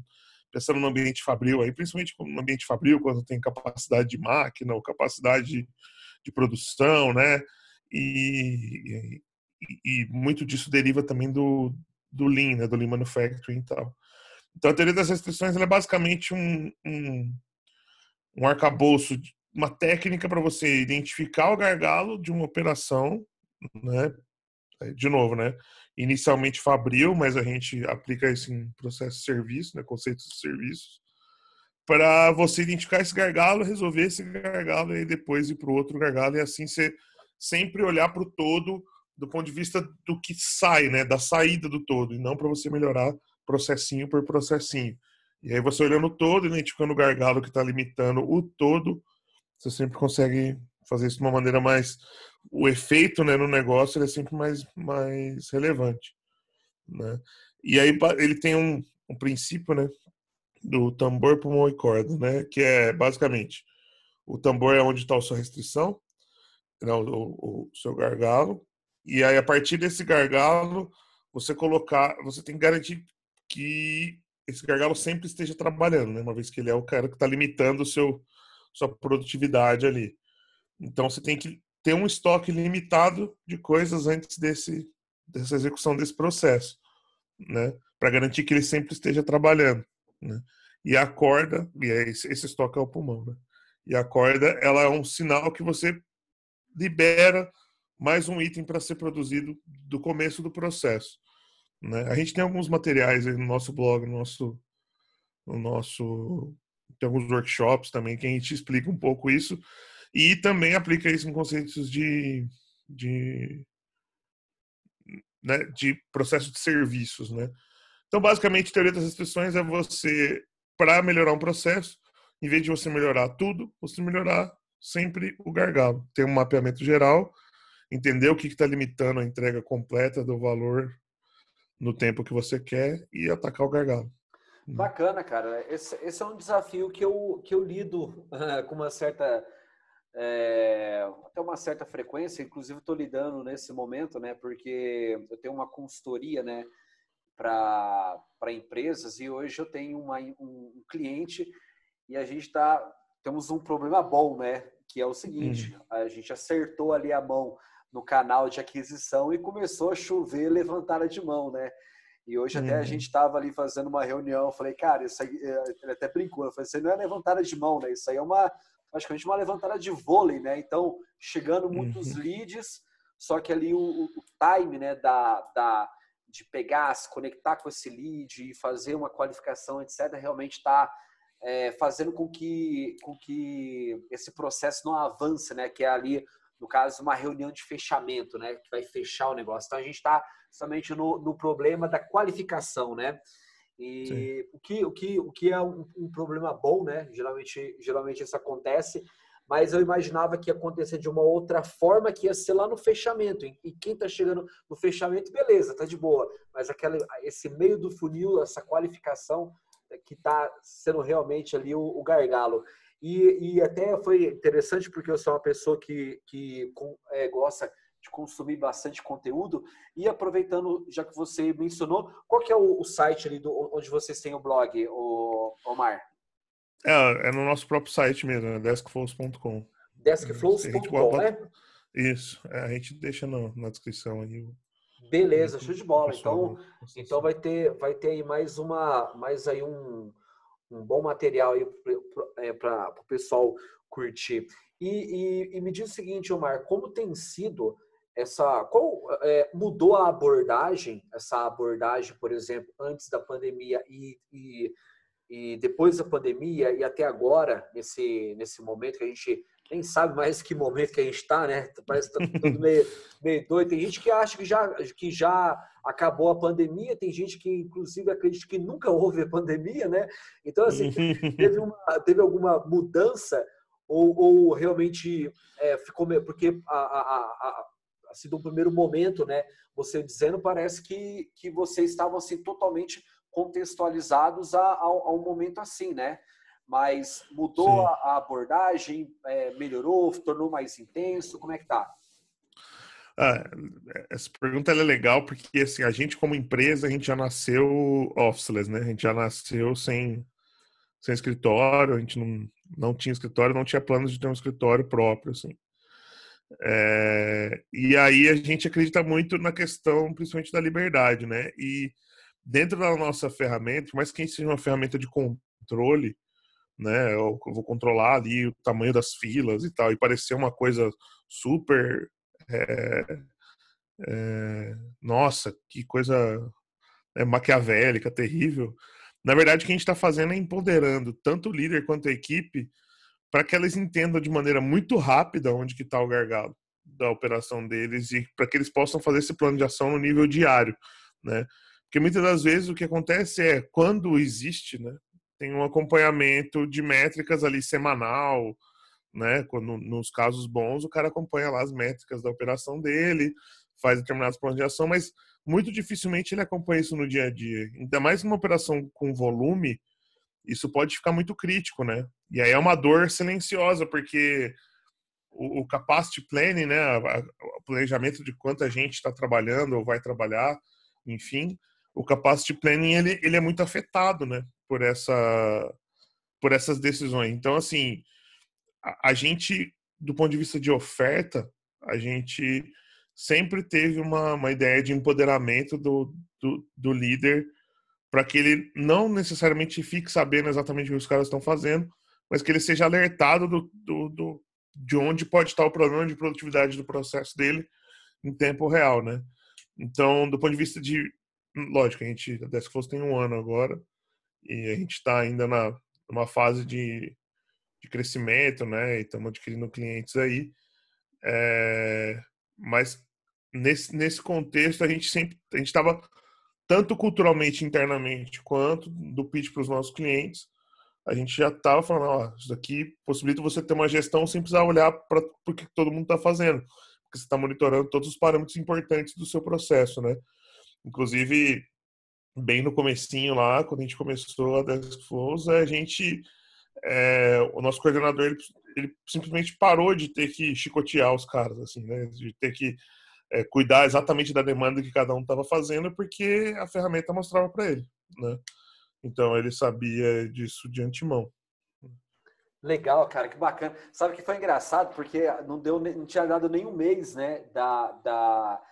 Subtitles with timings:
[0.55, 4.81] pensando no ambiente fabril aí, principalmente no ambiente fabril, quando tem capacidade de máquina ou
[4.81, 5.67] capacidade
[6.23, 7.41] de, produção, né?
[7.93, 9.21] E,
[9.61, 11.75] e, e, muito disso deriva também do,
[12.11, 12.69] do Lean, né?
[12.69, 13.95] Do Lean Manufacturing e tal.
[14.57, 17.35] Então, a teoria das restrições é basicamente um, um,
[18.37, 19.21] um arcabouço,
[19.53, 23.27] uma técnica para você identificar o gargalo de uma operação,
[23.83, 24.15] né?
[24.93, 25.55] De novo, né?
[25.97, 31.01] inicialmente Fabril, mas a gente aplica isso em processo de serviço, né, conceitos de serviços,
[31.87, 36.37] para você identificar esse gargalo, resolver esse gargalo e depois ir para o outro gargalo
[36.37, 36.93] e assim você
[37.39, 38.83] sempre olhar para o todo
[39.17, 42.49] do ponto de vista do que sai, né, da saída do todo, e não para
[42.49, 43.15] você melhorar
[43.47, 44.97] processinho por processinho.
[45.41, 49.01] E aí você olhando o todo, identificando o gargalo que está limitando o todo,
[49.57, 51.99] você sempre consegue fazer isso de uma maneira mais
[52.51, 56.15] o efeito né, no negócio é sempre mais, mais relevante.
[56.87, 57.21] Né?
[57.63, 59.89] E aí ele tem um, um princípio né,
[60.63, 63.65] do tambor, pulmão e corda, né, que é basicamente
[64.27, 66.01] o tambor é onde está a sua restrição,
[66.83, 68.67] né, o, o, o seu gargalo,
[69.05, 70.91] e aí a partir desse gargalo
[71.33, 73.05] você colocar, você tem que garantir
[73.49, 77.15] que esse gargalo sempre esteja trabalhando, né, uma vez que ele é o cara que
[77.15, 78.25] está limitando o seu
[78.73, 80.17] sua produtividade ali.
[80.85, 84.87] Então você tem que ter um estoque limitado de coisas antes desse,
[85.27, 86.79] dessa execução desse processo,
[87.39, 87.73] né?
[87.99, 89.85] Para garantir que ele sempre esteja trabalhando,
[90.21, 90.41] né?
[90.85, 93.35] E a corda, e é esse, esse estoque é o pulmão, né?
[93.87, 96.01] E a corda, ela é um sinal que você
[96.77, 97.51] libera
[97.99, 101.19] mais um item para ser produzido do começo do processo.
[101.81, 102.03] Né?
[102.05, 104.59] A gente tem alguns materiais no nosso blog, no nosso,
[105.47, 106.55] no nosso,
[106.99, 109.59] tem alguns workshops também que a gente explica um pouco isso
[110.15, 112.47] e também aplica isso em conceitos de,
[112.89, 113.65] de,
[115.43, 117.51] né, de processo de serviços, né?
[118.07, 120.41] Então, basicamente, a teoria das restrições é você,
[120.77, 121.99] para melhorar um processo,
[122.41, 126.07] em vez de você melhorar tudo, você melhorar sempre o gargalo.
[126.15, 127.33] Ter um mapeamento geral,
[127.91, 130.95] entender o que está limitando a entrega completa do valor
[131.81, 134.13] no tempo que você quer e atacar o gargalo.
[134.67, 135.65] Bacana, cara.
[135.69, 138.27] Esse, esse é um desafio que eu, que eu lido
[138.69, 139.45] com uma certa
[140.17, 144.33] é, até uma certa frequência, inclusive estou lidando nesse momento, né?
[144.35, 146.65] Porque eu tenho uma consultoria, né?
[147.37, 151.51] Para empresas e hoje eu tenho uma, um, cliente
[152.09, 152.81] e a gente tá
[153.25, 154.65] temos um problema bom, né?
[154.89, 155.81] Que é o seguinte: uhum.
[155.91, 157.59] a gente acertou ali a mão
[157.93, 161.73] no canal de aquisição e começou a chover levantada de mão, né?
[162.27, 162.85] E hoje até a uhum.
[162.85, 166.45] gente estava ali fazendo uma reunião, eu falei, cara, isso aí, é, ele até brincou,
[166.45, 167.93] eu falei, isso aí não é levantada de mão, né?
[167.93, 168.51] Isso aí é uma,
[168.95, 170.57] praticamente uma levantada de vôlei, né?
[170.57, 172.23] Então, chegando muitos uhum.
[172.23, 172.81] leads,
[173.19, 175.91] só que ali o, o, time, né, da, da,
[176.29, 180.89] de pegar, se conectar com esse lead e fazer uma qualificação, etc., realmente está
[181.43, 185.69] é, fazendo com que, com que esse processo não avance, né?
[185.69, 186.25] Que é ali,
[186.61, 188.55] no caso, uma reunião de fechamento, né?
[188.55, 189.67] Que vai fechar o negócio.
[189.67, 193.21] Então, a gente está somente no, no problema da qualificação, né?
[193.79, 197.09] E o que, o, que, o que é um, um, problema bom, né?
[197.13, 199.03] Geralmente, geralmente isso acontece,
[199.49, 202.77] mas eu imaginava que ia acontecer de uma outra forma, que ia ser lá no
[202.77, 203.45] fechamento.
[203.45, 206.31] E quem está chegando no fechamento, beleza, tá de boa.
[206.53, 209.53] Mas aquela, esse meio do funil, essa qualificação,
[209.91, 212.65] é que está sendo realmente ali o, o gargalo.
[213.03, 216.73] E, e, até foi interessante porque eu sou uma pessoa que, que
[217.11, 217.71] é, gosta
[218.05, 219.65] de consumir bastante conteúdo.
[219.97, 223.89] E aproveitando, já que você mencionou, qual que é o, o site ali do, onde
[223.89, 226.03] vocês têm o blog, o Omar?
[226.85, 229.67] É, é no nosso próprio site mesmo, é deskflows.com.
[229.97, 231.39] Deskflows.com, né?
[231.95, 234.47] Isso, é, a gente deixa no, na descrição aí.
[235.11, 236.13] Beleza, show de bola.
[236.15, 236.59] Então,
[236.97, 240.13] então vai ter, vai ter aí mais uma, mais aí um,
[240.71, 241.65] um bom material aí
[242.55, 243.55] para é, o pessoal
[243.89, 244.47] curtir.
[244.81, 247.79] E, e, e, me diz o seguinte, Omar, como tem sido
[248.17, 254.73] essa qual é, mudou a abordagem essa abordagem por exemplo antes da pandemia e, e,
[255.29, 260.15] e, depois da pandemia e até agora nesse nesse momento que a gente nem sabe
[260.15, 261.69] mais que momento que a gente está né?
[261.87, 262.87] Parece que tá tudo meio,
[263.23, 263.71] meio doido.
[263.71, 268.11] Tem gente que acha que já que já acabou a pandemia tem gente que inclusive
[268.11, 270.07] acredita que nunca houve a pandemia né?
[270.45, 270.91] Então assim
[271.37, 273.45] teve uma teve alguma mudança
[273.89, 277.19] ou, ou realmente é, ficou porque a, a,
[277.49, 277.67] a
[278.15, 279.45] assim, do primeiro momento, né?
[279.75, 285.59] Você dizendo, parece que, que vocês estavam assim totalmente contextualizados a, a, a um momento
[285.59, 286.19] assim, né?
[286.67, 291.93] Mas mudou a, a, abordagem, é, melhorou, tornou mais intenso, como é que tá?
[293.17, 293.45] Ah,
[294.11, 298.71] essa pergunta é legal porque assim, a gente como empresa, a gente já nasceu officeless,
[298.71, 298.79] né?
[298.79, 300.27] A gente já nasceu sem,
[301.01, 304.89] sem escritório, a gente não, não tinha escritório, não tinha planos de ter um escritório
[304.89, 305.57] próprio, assim.
[306.63, 311.51] É, e aí a gente acredita muito na questão, principalmente da liberdade, né?
[311.59, 311.91] E
[312.45, 316.17] dentro da nossa ferramenta, mais que seja uma ferramenta de controle,
[316.79, 317.15] né?
[317.15, 320.91] Eu vou controlar ali o tamanho das filas e tal, e parecer uma coisa
[321.29, 322.11] super.
[322.51, 323.19] É,
[324.09, 326.15] é, nossa, que coisa
[327.17, 328.75] é, maquiavélica, terrível.
[329.25, 332.13] Na verdade, o que a gente está fazendo é empoderando tanto o líder quanto a
[332.13, 332.69] equipe
[333.35, 337.67] para que elas entendam de maneira muito rápida onde que está o gargalo da operação
[337.67, 340.77] deles e para que eles possam fazer esse plano de ação no nível diário,
[341.21, 341.45] né?
[341.83, 344.97] Porque muitas das vezes o que acontece é quando existe, né,
[345.37, 348.57] tem um acompanhamento de métricas ali semanal,
[349.13, 349.43] né?
[349.49, 353.35] Quando nos casos bons o cara acompanha lá as métricas da operação dele,
[353.83, 355.11] faz determinados planos de ação, mas
[355.45, 357.69] muito dificilmente ele acompanha isso no dia a dia.
[357.81, 359.81] Ainda mais numa operação com volume,
[360.47, 362.07] isso pode ficar muito crítico, né?
[362.31, 364.55] E aí é uma dor silenciosa, porque
[365.31, 370.59] o, o capacity planning, né, o planejamento de quanta gente está trabalhando ou vai trabalhar,
[371.07, 371.59] enfim,
[371.95, 375.75] o capacity planning ele, ele é muito afetado, né, por essa
[376.41, 377.33] por essas decisões.
[377.33, 378.03] Então, assim,
[378.85, 381.51] a, a gente, do ponto de vista de oferta,
[381.85, 382.65] a gente
[383.15, 387.47] sempre teve uma, uma ideia de empoderamento do, do, do líder
[388.15, 391.91] para que ele não necessariamente fique sabendo exatamente o que os caras estão fazendo,
[392.31, 396.15] mas que ele seja alertado do, do, do, de onde pode estar o problema de
[396.15, 397.67] produtividade do processo dele
[398.23, 399.21] em tempo real, né?
[399.77, 401.13] Então, do ponto de vista de,
[401.57, 403.83] lógico, a gente, a Deskforce tem um ano agora
[404.45, 405.77] e a gente está ainda na
[406.09, 407.17] numa fase de,
[407.83, 408.99] de crescimento, né?
[408.99, 410.53] E estamos adquirindo clientes aí,
[411.25, 412.23] é,
[412.57, 413.05] mas
[413.53, 416.01] nesse nesse contexto a gente sempre a gente estava
[416.67, 420.49] tanto culturalmente internamente quanto do pitch para os nossos clientes,
[421.07, 424.65] a gente já estava falando, ó, isso daqui possibilita você ter uma gestão sem precisar
[424.65, 428.57] olhar para o que todo mundo está fazendo, porque você está monitorando todos os parâmetros
[428.57, 430.17] importantes do seu processo, né?
[430.85, 431.63] Inclusive,
[432.35, 434.99] bem no comecinho lá, quando a gente começou a Desk
[435.51, 436.23] a gente,
[436.83, 438.37] é, o nosso coordenador, ele,
[438.75, 442.07] ele, simplesmente parou de ter que chicotear os caras, assim, né?
[442.07, 442.77] De ter que
[443.33, 447.71] é, cuidar exatamente da demanda que cada um estava fazendo, porque a ferramenta mostrava para
[447.71, 447.87] ele,
[448.19, 448.39] né?
[449.03, 451.31] Então ele sabia disso de antemão.
[452.63, 453.77] Legal, cara, que bacana.
[453.93, 458.63] Sabe que foi engraçado porque não deu, não tinha dado nenhum mês, né, da, da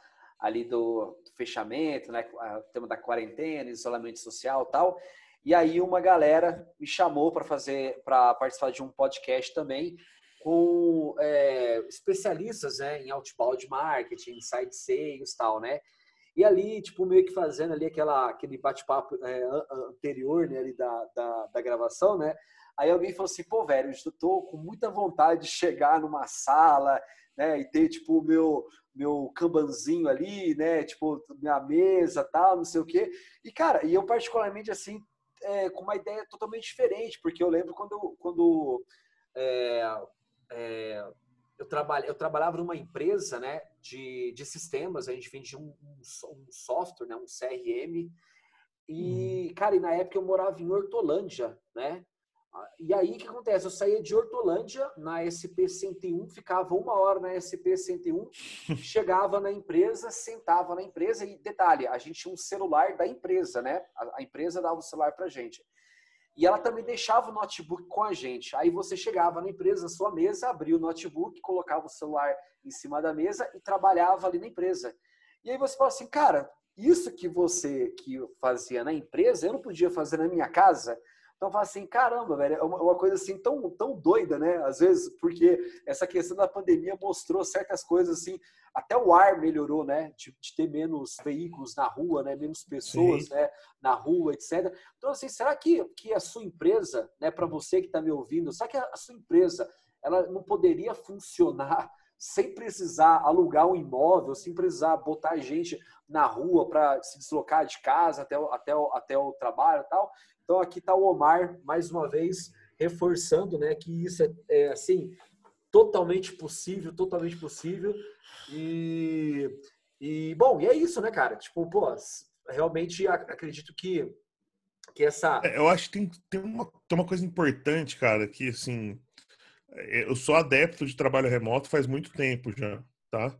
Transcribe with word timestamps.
ali 0.41 0.65
do, 0.65 1.23
fechamento, 1.37 2.11
né, 2.11 2.27
o 2.33 2.73
tema 2.73 2.87
da 2.87 2.97
quarentena, 2.97 3.71
isolamento 3.71 4.19
social, 4.19 4.67
tal. 4.67 4.99
E 5.45 5.55
aí 5.55 5.81
uma 5.81 6.01
galera 6.01 6.67
me 6.79 6.87
chamou 6.87 7.33
para 7.33 7.45
fazer, 7.45 8.01
para 8.05 8.33
participar 8.35 8.71
de 8.71 8.83
um 8.83 8.89
podcast 8.89 9.53
também 9.53 9.97
com 10.43 11.15
é, 11.21 11.79
especialistas, 11.89 12.79
né, 12.79 13.03
em 13.03 13.11
outbound 13.11 13.69
marketing, 13.69 14.33
inside 14.33 14.75
sales, 14.75 15.35
tal, 15.37 15.61
né? 15.61 15.81
E 16.35 16.45
ali, 16.45 16.81
tipo, 16.83 17.07
meio 17.07 17.25
que 17.25 17.33
fazendo 17.33 17.75
ali 17.75 17.87
aquela, 17.87 18.31
aquele 18.31 18.59
bate-papo 18.59 19.17
é, 19.25 19.43
anterior, 19.91 20.49
né, 20.49 20.59
ali 20.59 20.75
da, 20.75 21.05
da, 21.15 21.47
da, 21.47 21.61
gravação, 21.61 22.19
né? 22.19 22.35
Aí 22.77 22.91
alguém 22.91 23.13
falou 23.13 23.27
assim, 23.27 23.45
pô, 23.45 23.65
velho, 23.65 23.93
eu 23.93 24.13
tô 24.13 24.43
com 24.43 24.57
muita 24.57 24.91
vontade 24.91 25.43
de 25.43 25.49
chegar 25.49 26.01
numa 26.01 26.27
sala, 26.27 27.01
né, 27.37 27.61
e 27.61 27.71
ter, 27.71 27.89
tipo, 27.89 28.19
o 28.19 28.25
meu, 28.25 28.67
meu 28.95 29.31
cambanzinho 29.37 30.09
ali, 30.09 30.57
né, 30.57 30.83
tipo, 30.83 31.23
minha 31.41 31.61
mesa, 31.61 32.25
tal, 32.25 32.57
não 32.57 32.65
sei 32.65 32.81
o 32.81 32.87
quê. 32.87 33.11
E, 33.45 33.53
cara, 33.53 33.85
e 33.87 33.95
eu 33.95 34.05
particularmente, 34.05 34.71
assim, 34.71 34.99
é, 35.43 35.71
com 35.71 35.83
uma 35.83 35.97
ideia 35.97 36.27
totalmente 36.29 36.65
diferente, 36.65 37.21
porque 37.23 37.43
eu 37.45 37.49
lembro 37.49 37.75
quando, 37.75 38.17
quando 38.19 38.83
é, 39.37 39.83
é, 40.53 41.05
eu, 41.59 41.67
trabalha, 41.67 42.07
eu 42.07 42.15
trabalhava 42.15 42.59
numa 42.59 42.77
empresa 42.77 43.39
né, 43.39 43.63
de, 43.81 44.33
de 44.33 44.45
sistemas, 44.45 45.09
a 45.09 45.13
gente 45.13 45.31
vendia 45.31 45.59
um, 45.59 45.75
um, 45.83 45.99
um 46.01 46.47
software, 46.51 47.07
né, 47.07 47.17
um 47.17 47.25
CRM, 47.25 48.11
e, 48.89 49.49
uhum. 49.49 49.55
cara, 49.55 49.77
e 49.77 49.81
na 49.81 49.95
época 49.95 50.19
eu 50.19 50.23
morava 50.23 50.61
em 50.61 50.71
Hortolândia, 50.71 51.59
né? 51.75 52.05
E 52.79 52.93
aí 52.93 53.13
o 53.13 53.17
que 53.17 53.27
acontece? 53.27 53.65
Eu 53.65 53.71
saía 53.71 54.03
de 54.03 54.15
Hortolândia 54.15 54.91
na 54.99 55.23
SP-101, 55.25 56.29
ficava 56.29 56.75
uma 56.75 56.93
hora 56.93 57.19
na 57.19 57.31
SP-101, 57.31 58.29
chegava 58.77 59.41
na 59.41 59.51
empresa, 59.51 60.11
sentava 60.11 60.75
na 60.75 60.83
empresa 60.83 61.25
e, 61.25 61.39
detalhe, 61.39 61.87
a 61.87 61.97
gente 61.97 62.21
tinha 62.21 62.35
um 62.35 62.37
celular 62.37 62.97
da 62.97 63.07
empresa, 63.07 63.63
né? 63.63 63.83
A, 63.97 64.19
a 64.19 64.23
empresa 64.23 64.61
dava 64.61 64.77
o 64.77 64.83
celular 64.83 65.13
pra 65.13 65.29
gente. 65.29 65.65
E 66.37 66.47
ela 66.47 66.59
também 66.59 66.85
deixava 66.85 67.31
o 67.31 67.35
notebook 67.35 67.87
com 67.89 68.03
a 68.03 68.13
gente. 68.13 68.57
Aí 68.57 68.71
você 68.71 68.97
chegava 68.97 69.41
na 69.41 69.51
empresa, 69.51 69.83
na 69.83 69.89
sua 69.89 70.11
mesa, 70.11 70.49
abria 70.49 70.77
o 70.77 70.81
notebook, 70.81 71.41
colocava 71.41 71.87
o 71.87 71.91
celular 71.91 72.35
em 72.65 72.71
cima 72.71 73.03
da 73.03 73.13
mesa 73.13 73.49
e 73.55 73.61
trabalhava 73.61 74.27
ali 74.27 74.39
na 74.39 74.47
empresa. 74.47 74.95
E 75.45 75.51
aí 75.51 75.59
você 75.59 75.77
fala 75.77 75.89
assim, 75.89 76.07
cara, 76.07 76.51
isso 76.77 77.13
que 77.13 77.29
você 77.29 77.91
que 77.91 78.19
fazia 78.41 78.83
na 78.83 78.93
empresa, 78.93 79.47
eu 79.47 79.53
não 79.53 79.61
podia 79.61 79.91
fazer 79.91 80.17
na 80.17 80.29
minha 80.29 80.49
casa. 80.49 80.99
Então 81.37 81.51
fala 81.51 81.65
assim, 81.65 81.87
caramba, 81.87 82.37
velho, 82.37 82.55
é 82.55 82.63
uma, 82.63 82.95
coisa 82.95 83.17
assim 83.17 83.37
tão, 83.37 83.69
tão 83.71 83.99
doida, 83.99 84.39
né? 84.39 84.59
Às 84.65 84.79
vezes, 84.79 85.09
porque 85.19 85.59
essa 85.85 86.07
questão 86.07 86.37
da 86.37 86.47
pandemia 86.47 86.97
mostrou 87.01 87.45
certas 87.45 87.83
coisas 87.83 88.21
assim, 88.21 88.39
até 88.75 88.97
o 88.97 89.13
ar 89.13 89.39
melhorou, 89.41 89.85
né? 89.85 90.13
De, 90.17 90.37
de 90.41 90.57
ter 90.57 90.69
menos 90.69 91.17
veículos 91.23 91.75
na 91.77 91.87
rua, 91.87 92.23
né? 92.23 92.35
Menos 92.35 92.65
pessoas, 92.65 93.29
né? 93.29 93.51
Na 93.81 93.95
rua, 93.95 94.33
etc. 94.33 94.75
Então 94.97 95.11
assim, 95.11 95.29
será 95.29 95.55
que, 95.55 95.85
que 95.97 96.13
a 96.13 96.21
sua 96.21 96.45
empresa, 96.45 97.11
né? 97.21 97.31
Para 97.31 97.47
você 97.47 97.81
que 97.81 97.87
está 97.87 98.01
me 98.01 98.11
ouvindo, 98.11 98.53
será 98.53 98.69
que 98.69 98.77
a 98.77 98.97
sua 98.97 99.15
empresa 99.15 99.71
ela 100.03 100.27
não 100.27 100.43
poderia 100.43 100.95
funcionar 100.95 101.91
sem 102.19 102.55
precisar 102.55 103.21
alugar 103.25 103.67
um 103.67 103.75
imóvel, 103.75 104.35
sem 104.35 104.55
precisar 104.55 104.97
botar 104.97 105.37
gente 105.39 105.79
na 106.09 106.25
rua 106.25 106.69
para 106.69 107.03
se 107.03 107.19
deslocar 107.19 107.67
de 107.67 107.81
casa 107.83 108.23
até 108.23 108.39
o, 108.39 108.53
até 108.53 108.77
o, 108.77 108.93
até 108.93 109.19
o 109.19 109.33
trabalho 109.33 109.83
e 109.83 109.89
tal. 109.89 110.11
Então 110.45 110.61
aqui 110.61 110.79
está 110.79 110.95
o 110.95 111.05
Omar, 111.05 111.59
mais 111.65 111.91
uma 111.91 112.09
vez, 112.09 112.53
reforçando 112.79 113.59
né, 113.59 113.75
que 113.75 114.05
isso 114.05 114.23
é, 114.23 114.33
é 114.49 114.69
assim, 114.69 115.11
totalmente 115.73 116.33
possível, 116.33 116.95
totalmente 116.95 117.37
possível. 117.37 117.95
E, 118.51 119.49
e, 119.99 120.35
bom, 120.37 120.61
e 120.61 120.67
é 120.67 120.75
isso, 120.75 121.01
né, 121.01 121.11
cara? 121.11 121.35
Tipo, 121.35 121.69
pô, 121.69 121.97
realmente 122.49 123.09
acredito 123.09 123.75
que, 123.75 124.07
que 124.95 125.05
essa. 125.05 125.41
É, 125.43 125.57
eu 125.57 125.67
acho 125.67 125.91
que 125.91 125.99
tem, 125.99 126.11
tem, 126.29 126.41
uma, 126.41 126.71
tem 126.87 126.99
uma 126.99 127.07
coisa 127.07 127.25
importante, 127.25 127.97
cara, 127.97 128.29
que 128.29 128.51
assim. 128.51 129.01
É, 129.71 130.05
eu 130.05 130.15
sou 130.15 130.37
adepto 130.37 130.85
de 130.85 130.95
trabalho 130.95 131.31
remoto 131.31 131.71
faz 131.71 131.87
muito 131.87 132.13
tempo 132.13 132.53
já, 132.55 132.85
tá? 133.11 133.37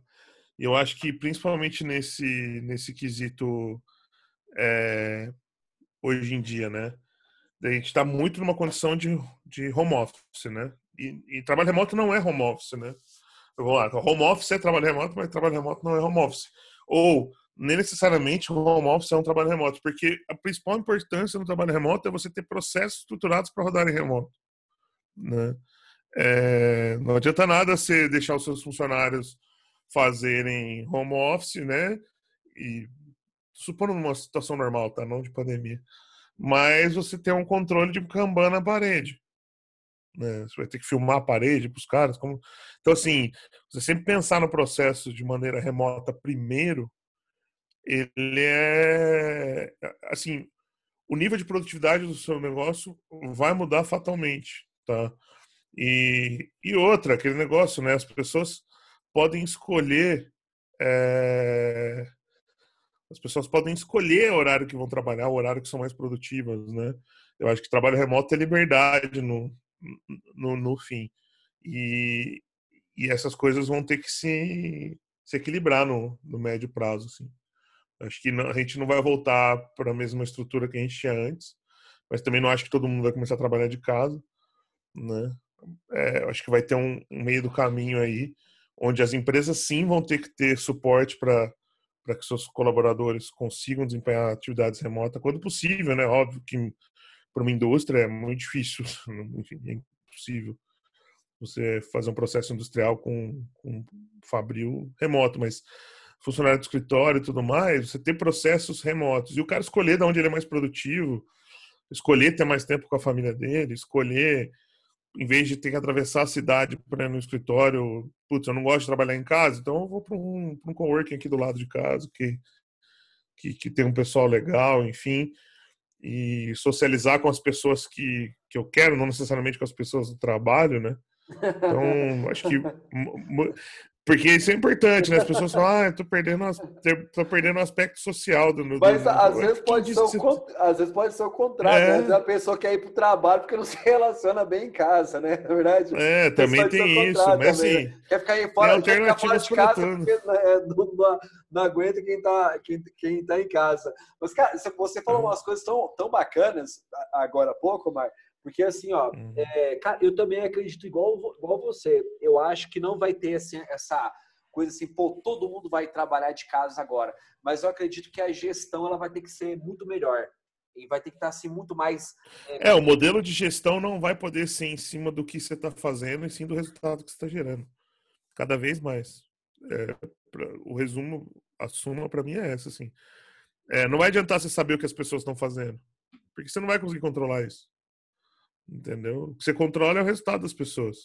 E 0.57 0.63
eu 0.63 0.75
acho 0.75 0.99
que 0.99 1.13
principalmente 1.13 1.83
nesse, 1.83 2.61
nesse 2.61 2.93
quesito 2.93 3.81
é, 4.57 5.31
hoje 6.01 6.33
em 6.33 6.41
dia, 6.41 6.69
né? 6.69 6.93
A 7.63 7.71
gente 7.71 7.85
está 7.85 8.03
muito 8.03 8.39
numa 8.39 8.55
condição 8.55 8.95
de, 8.97 9.09
de 9.45 9.71
home 9.73 9.93
office, 9.93 10.45
né? 10.45 10.73
E, 10.97 11.39
e, 11.39 11.43
trabalho 11.43 11.67
remoto 11.67 11.95
não 11.95 12.13
é 12.13 12.19
home 12.19 12.41
office, 12.41 12.73
né? 12.73 12.93
Vou 13.57 13.73
lá, 13.73 13.89
home 13.93 14.23
office 14.23 14.51
é 14.51 14.59
trabalho 14.59 14.85
remoto, 14.85 15.15
mas 15.15 15.29
trabalho 15.29 15.55
remoto 15.55 15.83
não 15.83 15.95
é 15.95 15.99
home 15.99 16.19
office. 16.19 16.49
Ou 16.87 17.31
nem 17.55 17.77
necessariamente 17.77 18.51
home 18.51 18.87
office 18.87 19.11
é 19.11 19.15
um 19.15 19.23
trabalho 19.23 19.49
remoto, 19.49 19.79
porque 19.81 20.19
a 20.29 20.35
principal 20.35 20.77
importância 20.77 21.39
no 21.39 21.45
trabalho 21.45 21.71
remoto 21.71 22.07
é 22.07 22.11
você 22.11 22.29
ter 22.29 22.43
processos 22.43 22.99
estruturados 22.99 23.51
para 23.51 23.63
rodar 23.63 23.87
em 23.87 23.93
remoto, 23.93 24.31
né? 25.15 25.55
É, 26.15 26.97
não 26.99 27.15
adianta 27.15 27.47
nada 27.47 27.75
você 27.75 28.07
deixar 28.07 28.35
os 28.35 28.43
seus 28.43 28.61
funcionários 28.61 29.37
fazerem 29.91 30.87
home 30.91 31.13
office, 31.13 31.63
né? 31.65 31.97
E 32.55 32.87
supondo 33.51 33.93
numa 33.93 34.15
situação 34.15 34.55
normal, 34.55 34.91
tá? 34.91 35.05
Não 35.05 35.21
de 35.21 35.31
pandemia. 35.31 35.79
Mas 36.37 36.95
você 36.95 37.17
tem 37.17 37.33
um 37.33 37.45
controle 37.45 37.91
de 37.91 38.01
Kanban 38.07 38.49
na 38.49 38.61
parede. 38.61 39.22
Né? 40.17 40.43
Você 40.43 40.55
vai 40.57 40.67
ter 40.67 40.79
que 40.79 40.85
filmar 40.85 41.17
a 41.17 41.21
parede 41.21 41.69
para 41.69 41.79
os 41.79 41.85
caras. 41.85 42.17
Como... 42.17 42.39
Então, 42.81 42.93
assim, 42.93 43.31
você 43.69 43.81
sempre 43.81 44.05
pensar 44.05 44.39
no 44.41 44.49
processo 44.49 45.13
de 45.13 45.23
maneira 45.23 45.59
remota 45.59 46.13
primeiro, 46.13 46.91
ele 47.85 48.39
é. 48.39 49.73
Assim, 50.05 50.47
o 51.07 51.15
nível 51.15 51.37
de 51.37 51.45
produtividade 51.45 52.05
do 52.05 52.15
seu 52.15 52.39
negócio 52.39 52.97
vai 53.33 53.53
mudar 53.53 53.83
fatalmente, 53.83 54.65
tá? 54.85 55.11
E, 55.77 56.49
e 56.63 56.75
outra, 56.75 57.15
aquele 57.15 57.35
negócio, 57.35 57.83
né? 57.83 57.93
As 57.93 58.05
pessoas 58.05 58.61
podem 59.11 59.43
escolher 59.43 60.31
é, 60.81 62.05
as 63.13 63.19
pessoas 63.19 63.47
podem 63.47 63.73
escolher 63.73 64.31
o 64.31 64.35
horário 64.35 64.67
que 64.67 64.75
vão 64.75 64.87
trabalhar, 64.87 65.27
o 65.27 65.35
horário 65.35 65.61
que 65.61 65.69
são 65.69 65.79
mais 65.79 65.93
produtivas, 65.93 66.67
né? 66.73 66.93
Eu 67.39 67.47
acho 67.47 67.61
que 67.61 67.69
trabalho 67.69 67.97
remoto 67.97 68.33
é 68.33 68.37
liberdade 68.37 69.21
no, 69.21 69.55
no, 70.35 70.55
no 70.55 70.77
fim. 70.77 71.09
E, 71.63 72.41
e 72.97 73.09
essas 73.09 73.35
coisas 73.35 73.67
vão 73.67 73.83
ter 73.83 73.97
que 73.97 74.11
se, 74.11 74.99
se 75.25 75.37
equilibrar 75.37 75.85
no, 75.85 76.19
no 76.23 76.39
médio 76.39 76.69
prazo, 76.69 77.07
assim. 77.07 77.29
Acho 78.01 78.21
que 78.21 78.31
não, 78.31 78.49
a 78.49 78.53
gente 78.53 78.77
não 78.77 78.87
vai 78.87 79.01
voltar 79.01 79.57
para 79.75 79.91
a 79.91 79.93
mesma 79.93 80.23
estrutura 80.23 80.67
que 80.67 80.77
a 80.77 80.81
gente 80.81 80.97
tinha 80.97 81.13
antes, 81.13 81.55
mas 82.09 82.21
também 82.21 82.41
não 82.41 82.49
acho 82.49 82.63
que 82.65 82.69
todo 82.69 82.87
mundo 82.87 83.03
vai 83.03 83.13
começar 83.13 83.35
a 83.35 83.37
trabalhar 83.37 83.67
de 83.67 83.79
casa, 83.79 84.21
né? 84.95 85.35
É, 85.93 86.23
acho 86.25 86.43
que 86.43 86.51
vai 86.51 86.61
ter 86.61 86.75
um, 86.75 87.01
um 87.09 87.23
meio 87.23 87.41
do 87.41 87.49
caminho 87.49 88.01
aí, 88.01 88.35
onde 88.77 89.01
as 89.01 89.13
empresas 89.13 89.59
sim 89.59 89.85
vão 89.85 90.01
ter 90.01 90.19
que 90.19 90.29
ter 90.35 90.57
suporte 90.57 91.17
para 91.17 91.53
para 92.03 92.15
que 92.15 92.25
seus 92.25 92.45
colaboradores 92.47 93.31
consigam 93.31 93.85
desempenhar 93.85 94.33
atividades 94.33 94.81
remotas 94.81 95.21
quando 95.21 95.39
possível, 95.39 95.95
né? 95.95 96.05
Óbvio 96.05 96.43
que 96.45 96.73
para 97.33 97.43
uma 97.43 97.51
indústria 97.51 97.99
é 97.99 98.07
muito 98.07 98.39
difícil, 98.39 98.85
enfim, 99.37 99.59
é 99.65 99.73
impossível 99.73 100.57
você 101.39 101.81
fazer 101.91 102.09
um 102.09 102.13
processo 102.13 102.53
industrial 102.53 102.97
com, 102.97 103.45
com 103.55 103.85
fabril 104.23 104.91
remoto, 104.99 105.39
mas 105.39 105.61
funcionário 106.21 106.57
de 106.57 106.65
escritório 106.65 107.19
e 107.19 107.23
tudo 107.23 107.43
mais, 107.43 107.89
você 107.89 107.99
ter 107.99 108.13
processos 108.13 108.81
remotos 108.81 109.35
e 109.35 109.41
o 109.41 109.45
cara 109.45 109.61
escolher 109.61 109.97
de 109.97 110.03
onde 110.03 110.19
ele 110.19 110.29
é 110.29 110.31
mais 110.31 110.45
produtivo, 110.45 111.25
escolher 111.91 112.33
ter 112.33 112.45
mais 112.45 112.63
tempo 112.63 112.87
com 112.87 112.95
a 112.95 112.99
família 112.99 113.33
dele, 113.33 113.73
escolher 113.73 114.51
em 115.17 115.27
vez 115.27 115.47
de 115.47 115.57
ter 115.57 115.69
que 115.69 115.75
atravessar 115.75 116.23
a 116.23 116.27
cidade 116.27 116.77
para 116.89 117.05
ir 117.05 117.09
no 117.09 117.19
escritório, 117.19 118.09
putz, 118.29 118.47
eu 118.47 118.53
não 118.53 118.63
gosto 118.63 118.79
de 118.79 118.87
trabalhar 118.87 119.15
em 119.15 119.23
casa, 119.23 119.59
então 119.59 119.81
eu 119.81 119.87
vou 119.87 120.01
para 120.01 120.15
um, 120.15 120.57
um 120.65 120.73
coworking 120.73 121.15
aqui 121.15 121.27
do 121.27 121.37
lado 121.37 121.59
de 121.59 121.67
casa, 121.67 122.09
que 122.13 122.39
que, 123.37 123.53
que 123.53 123.69
tem 123.69 123.85
um 123.85 123.93
pessoal 123.93 124.27
legal, 124.27 124.85
enfim, 124.87 125.31
e 126.03 126.53
socializar 126.55 127.19
com 127.21 127.29
as 127.29 127.39
pessoas 127.39 127.87
que, 127.87 128.31
que 128.49 128.57
eu 128.57 128.65
quero, 128.65 128.97
não 128.97 129.05
necessariamente 129.05 129.57
com 129.57 129.63
as 129.63 129.71
pessoas 129.71 130.09
do 130.09 130.17
trabalho, 130.17 130.79
né? 130.79 130.97
Então, 131.39 132.29
acho 132.29 132.49
que 132.49 132.61
porque 134.05 134.29
isso 134.31 134.51
é 134.51 134.53
importante, 134.53 135.09
né? 135.09 135.17
As 135.17 135.23
pessoas 135.23 135.53
falam, 135.53 135.67
ah, 135.79 135.85
eu 135.85 135.95
tô 135.95 136.03
perdendo, 136.03 136.43
tô 137.13 137.23
perdendo 137.23 137.57
o 137.57 137.61
aspecto 137.61 137.99
social 137.99 138.51
do 138.51 138.65
meu. 138.65 138.77
Mas 138.77 139.07
às, 139.07 139.37
vezes 139.37 139.59
pode 139.59 139.93
ser 139.93 140.17
o, 140.17 140.45
às 140.57 140.77
vezes 140.77 140.93
pode 140.93 141.13
ser 141.13 141.23
o 141.23 141.31
contrário, 141.31 141.85
é. 141.85 142.01
né? 142.01 142.15
A 142.15 142.19
pessoa 142.19 142.57
quer 142.57 142.73
ir 142.73 142.79
pro 142.79 142.91
trabalho 142.91 143.41
porque 143.41 143.55
não 143.55 143.63
se 143.65 143.77
relaciona 143.77 144.43
bem 144.43 144.65
em 144.65 144.71
casa, 144.71 145.21
né? 145.21 145.37
Na 145.37 145.55
verdade. 145.55 145.95
É, 145.95 146.29
também 146.31 146.67
tem 146.67 147.11
isso. 147.11 147.21
Mas 147.21 147.31
também, 147.31 147.49
assim. 147.49 147.83
Né? 147.85 147.97
Quer 148.09 148.19
ficar 148.19 148.33
aí 148.33 148.53
fora, 148.53 148.81
quer 148.81 148.97
ficar 148.97 149.17
fora 149.17 149.39
de 149.39 149.49
casa 149.49 149.87
porque 149.87 150.11
né, 150.11 150.65
não, 150.67 150.85
não, 150.93 151.19
não, 151.49 151.63
aguenta 151.63 152.01
quem 152.01 152.21
tá, 152.21 152.59
quem, 152.61 152.83
quem 152.97 153.25
tá 153.25 153.39
em 153.39 153.47
casa. 153.47 153.93
Mas, 154.19 154.33
cara, 154.33 154.57
você 154.77 155.01
falou 155.01 155.21
é. 155.21 155.23
umas 155.25 155.41
coisas 155.41 155.63
tão, 155.63 155.93
tão 155.97 156.09
bacanas 156.09 156.81
agora 157.13 157.51
há 157.51 157.55
pouco, 157.55 157.91
Mar. 157.91 158.09
Porque 158.43 158.61
assim, 158.61 158.91
ó, 158.91 159.09
uhum. 159.15 159.33
é, 159.37 159.75
cara, 159.77 159.97
eu 160.01 160.13
também 160.13 160.41
acredito 160.41 160.85
igual, 160.85 161.17
igual 161.37 161.61
você. 161.61 162.03
Eu 162.19 162.37
acho 162.37 162.69
que 162.69 162.79
não 162.79 162.99
vai 162.99 163.13
ter 163.13 163.35
assim, 163.35 163.57
essa 163.69 164.13
coisa 164.51 164.69
assim, 164.69 164.85
pô, 164.85 165.21
todo 165.23 165.49
mundo 165.49 165.69
vai 165.69 165.87
trabalhar 165.87 166.33
de 166.33 166.45
casa 166.47 166.81
agora. 166.81 167.15
Mas 167.41 167.63
eu 167.63 167.69
acredito 167.69 168.11
que 168.11 168.21
a 168.21 168.31
gestão 168.31 168.85
ela 168.85 168.97
vai 168.97 169.09
ter 169.09 169.21
que 169.21 169.29
ser 169.29 169.57
muito 169.57 169.87
melhor. 169.87 170.27
E 170.75 170.87
vai 170.87 170.99
ter 170.99 171.11
que 171.11 171.17
estar 171.17 171.29
assim 171.29 171.47
muito 171.47 171.75
mais. 171.75 172.13
É, 172.47 172.69
é 172.69 172.73
o 172.73 172.81
modelo 172.81 173.21
de 173.21 173.31
gestão 173.31 173.79
não 173.79 173.99
vai 173.99 174.15
poder 174.15 174.47
ser 174.47 174.67
em 174.67 174.77
cima 174.77 175.11
do 175.11 175.23
que 175.23 175.39
você 175.39 175.53
está 175.53 175.71
fazendo, 175.71 176.25
e 176.25 176.29
sim 176.29 176.45
do 176.45 176.55
resultado 176.55 177.03
que 177.03 177.11
você 177.11 177.15
está 177.15 177.27
gerando. 177.27 177.65
Cada 178.35 178.57
vez 178.57 178.79
mais. 178.79 179.23
É, 179.71 179.95
pra, 180.31 180.47
o 180.65 180.75
resumo, 180.75 181.31
a 181.59 181.69
suma 181.69 182.09
para 182.09 182.23
mim 182.23 182.33
é 182.33 182.51
essa, 182.51 182.69
assim. 182.69 182.91
É, 183.71 183.87
não 183.87 183.99
vai 183.99 184.09
adiantar 184.09 184.39
você 184.39 184.49
saber 184.49 184.73
o 184.73 184.77
que 184.77 184.85
as 184.85 184.93
pessoas 184.93 185.21
estão 185.21 185.35
fazendo, 185.35 185.79
porque 186.35 186.49
você 186.49 186.59
não 186.59 186.67
vai 186.67 186.79
conseguir 186.79 186.99
controlar 186.99 187.43
isso. 187.43 187.71
Entendeu? 188.69 189.23
O 189.25 189.35
que 189.35 189.43
você 189.43 189.53
controla 189.53 189.99
é 189.99 190.01
o 190.01 190.05
resultado 190.05 190.41
das 190.41 190.53
pessoas. 190.53 190.97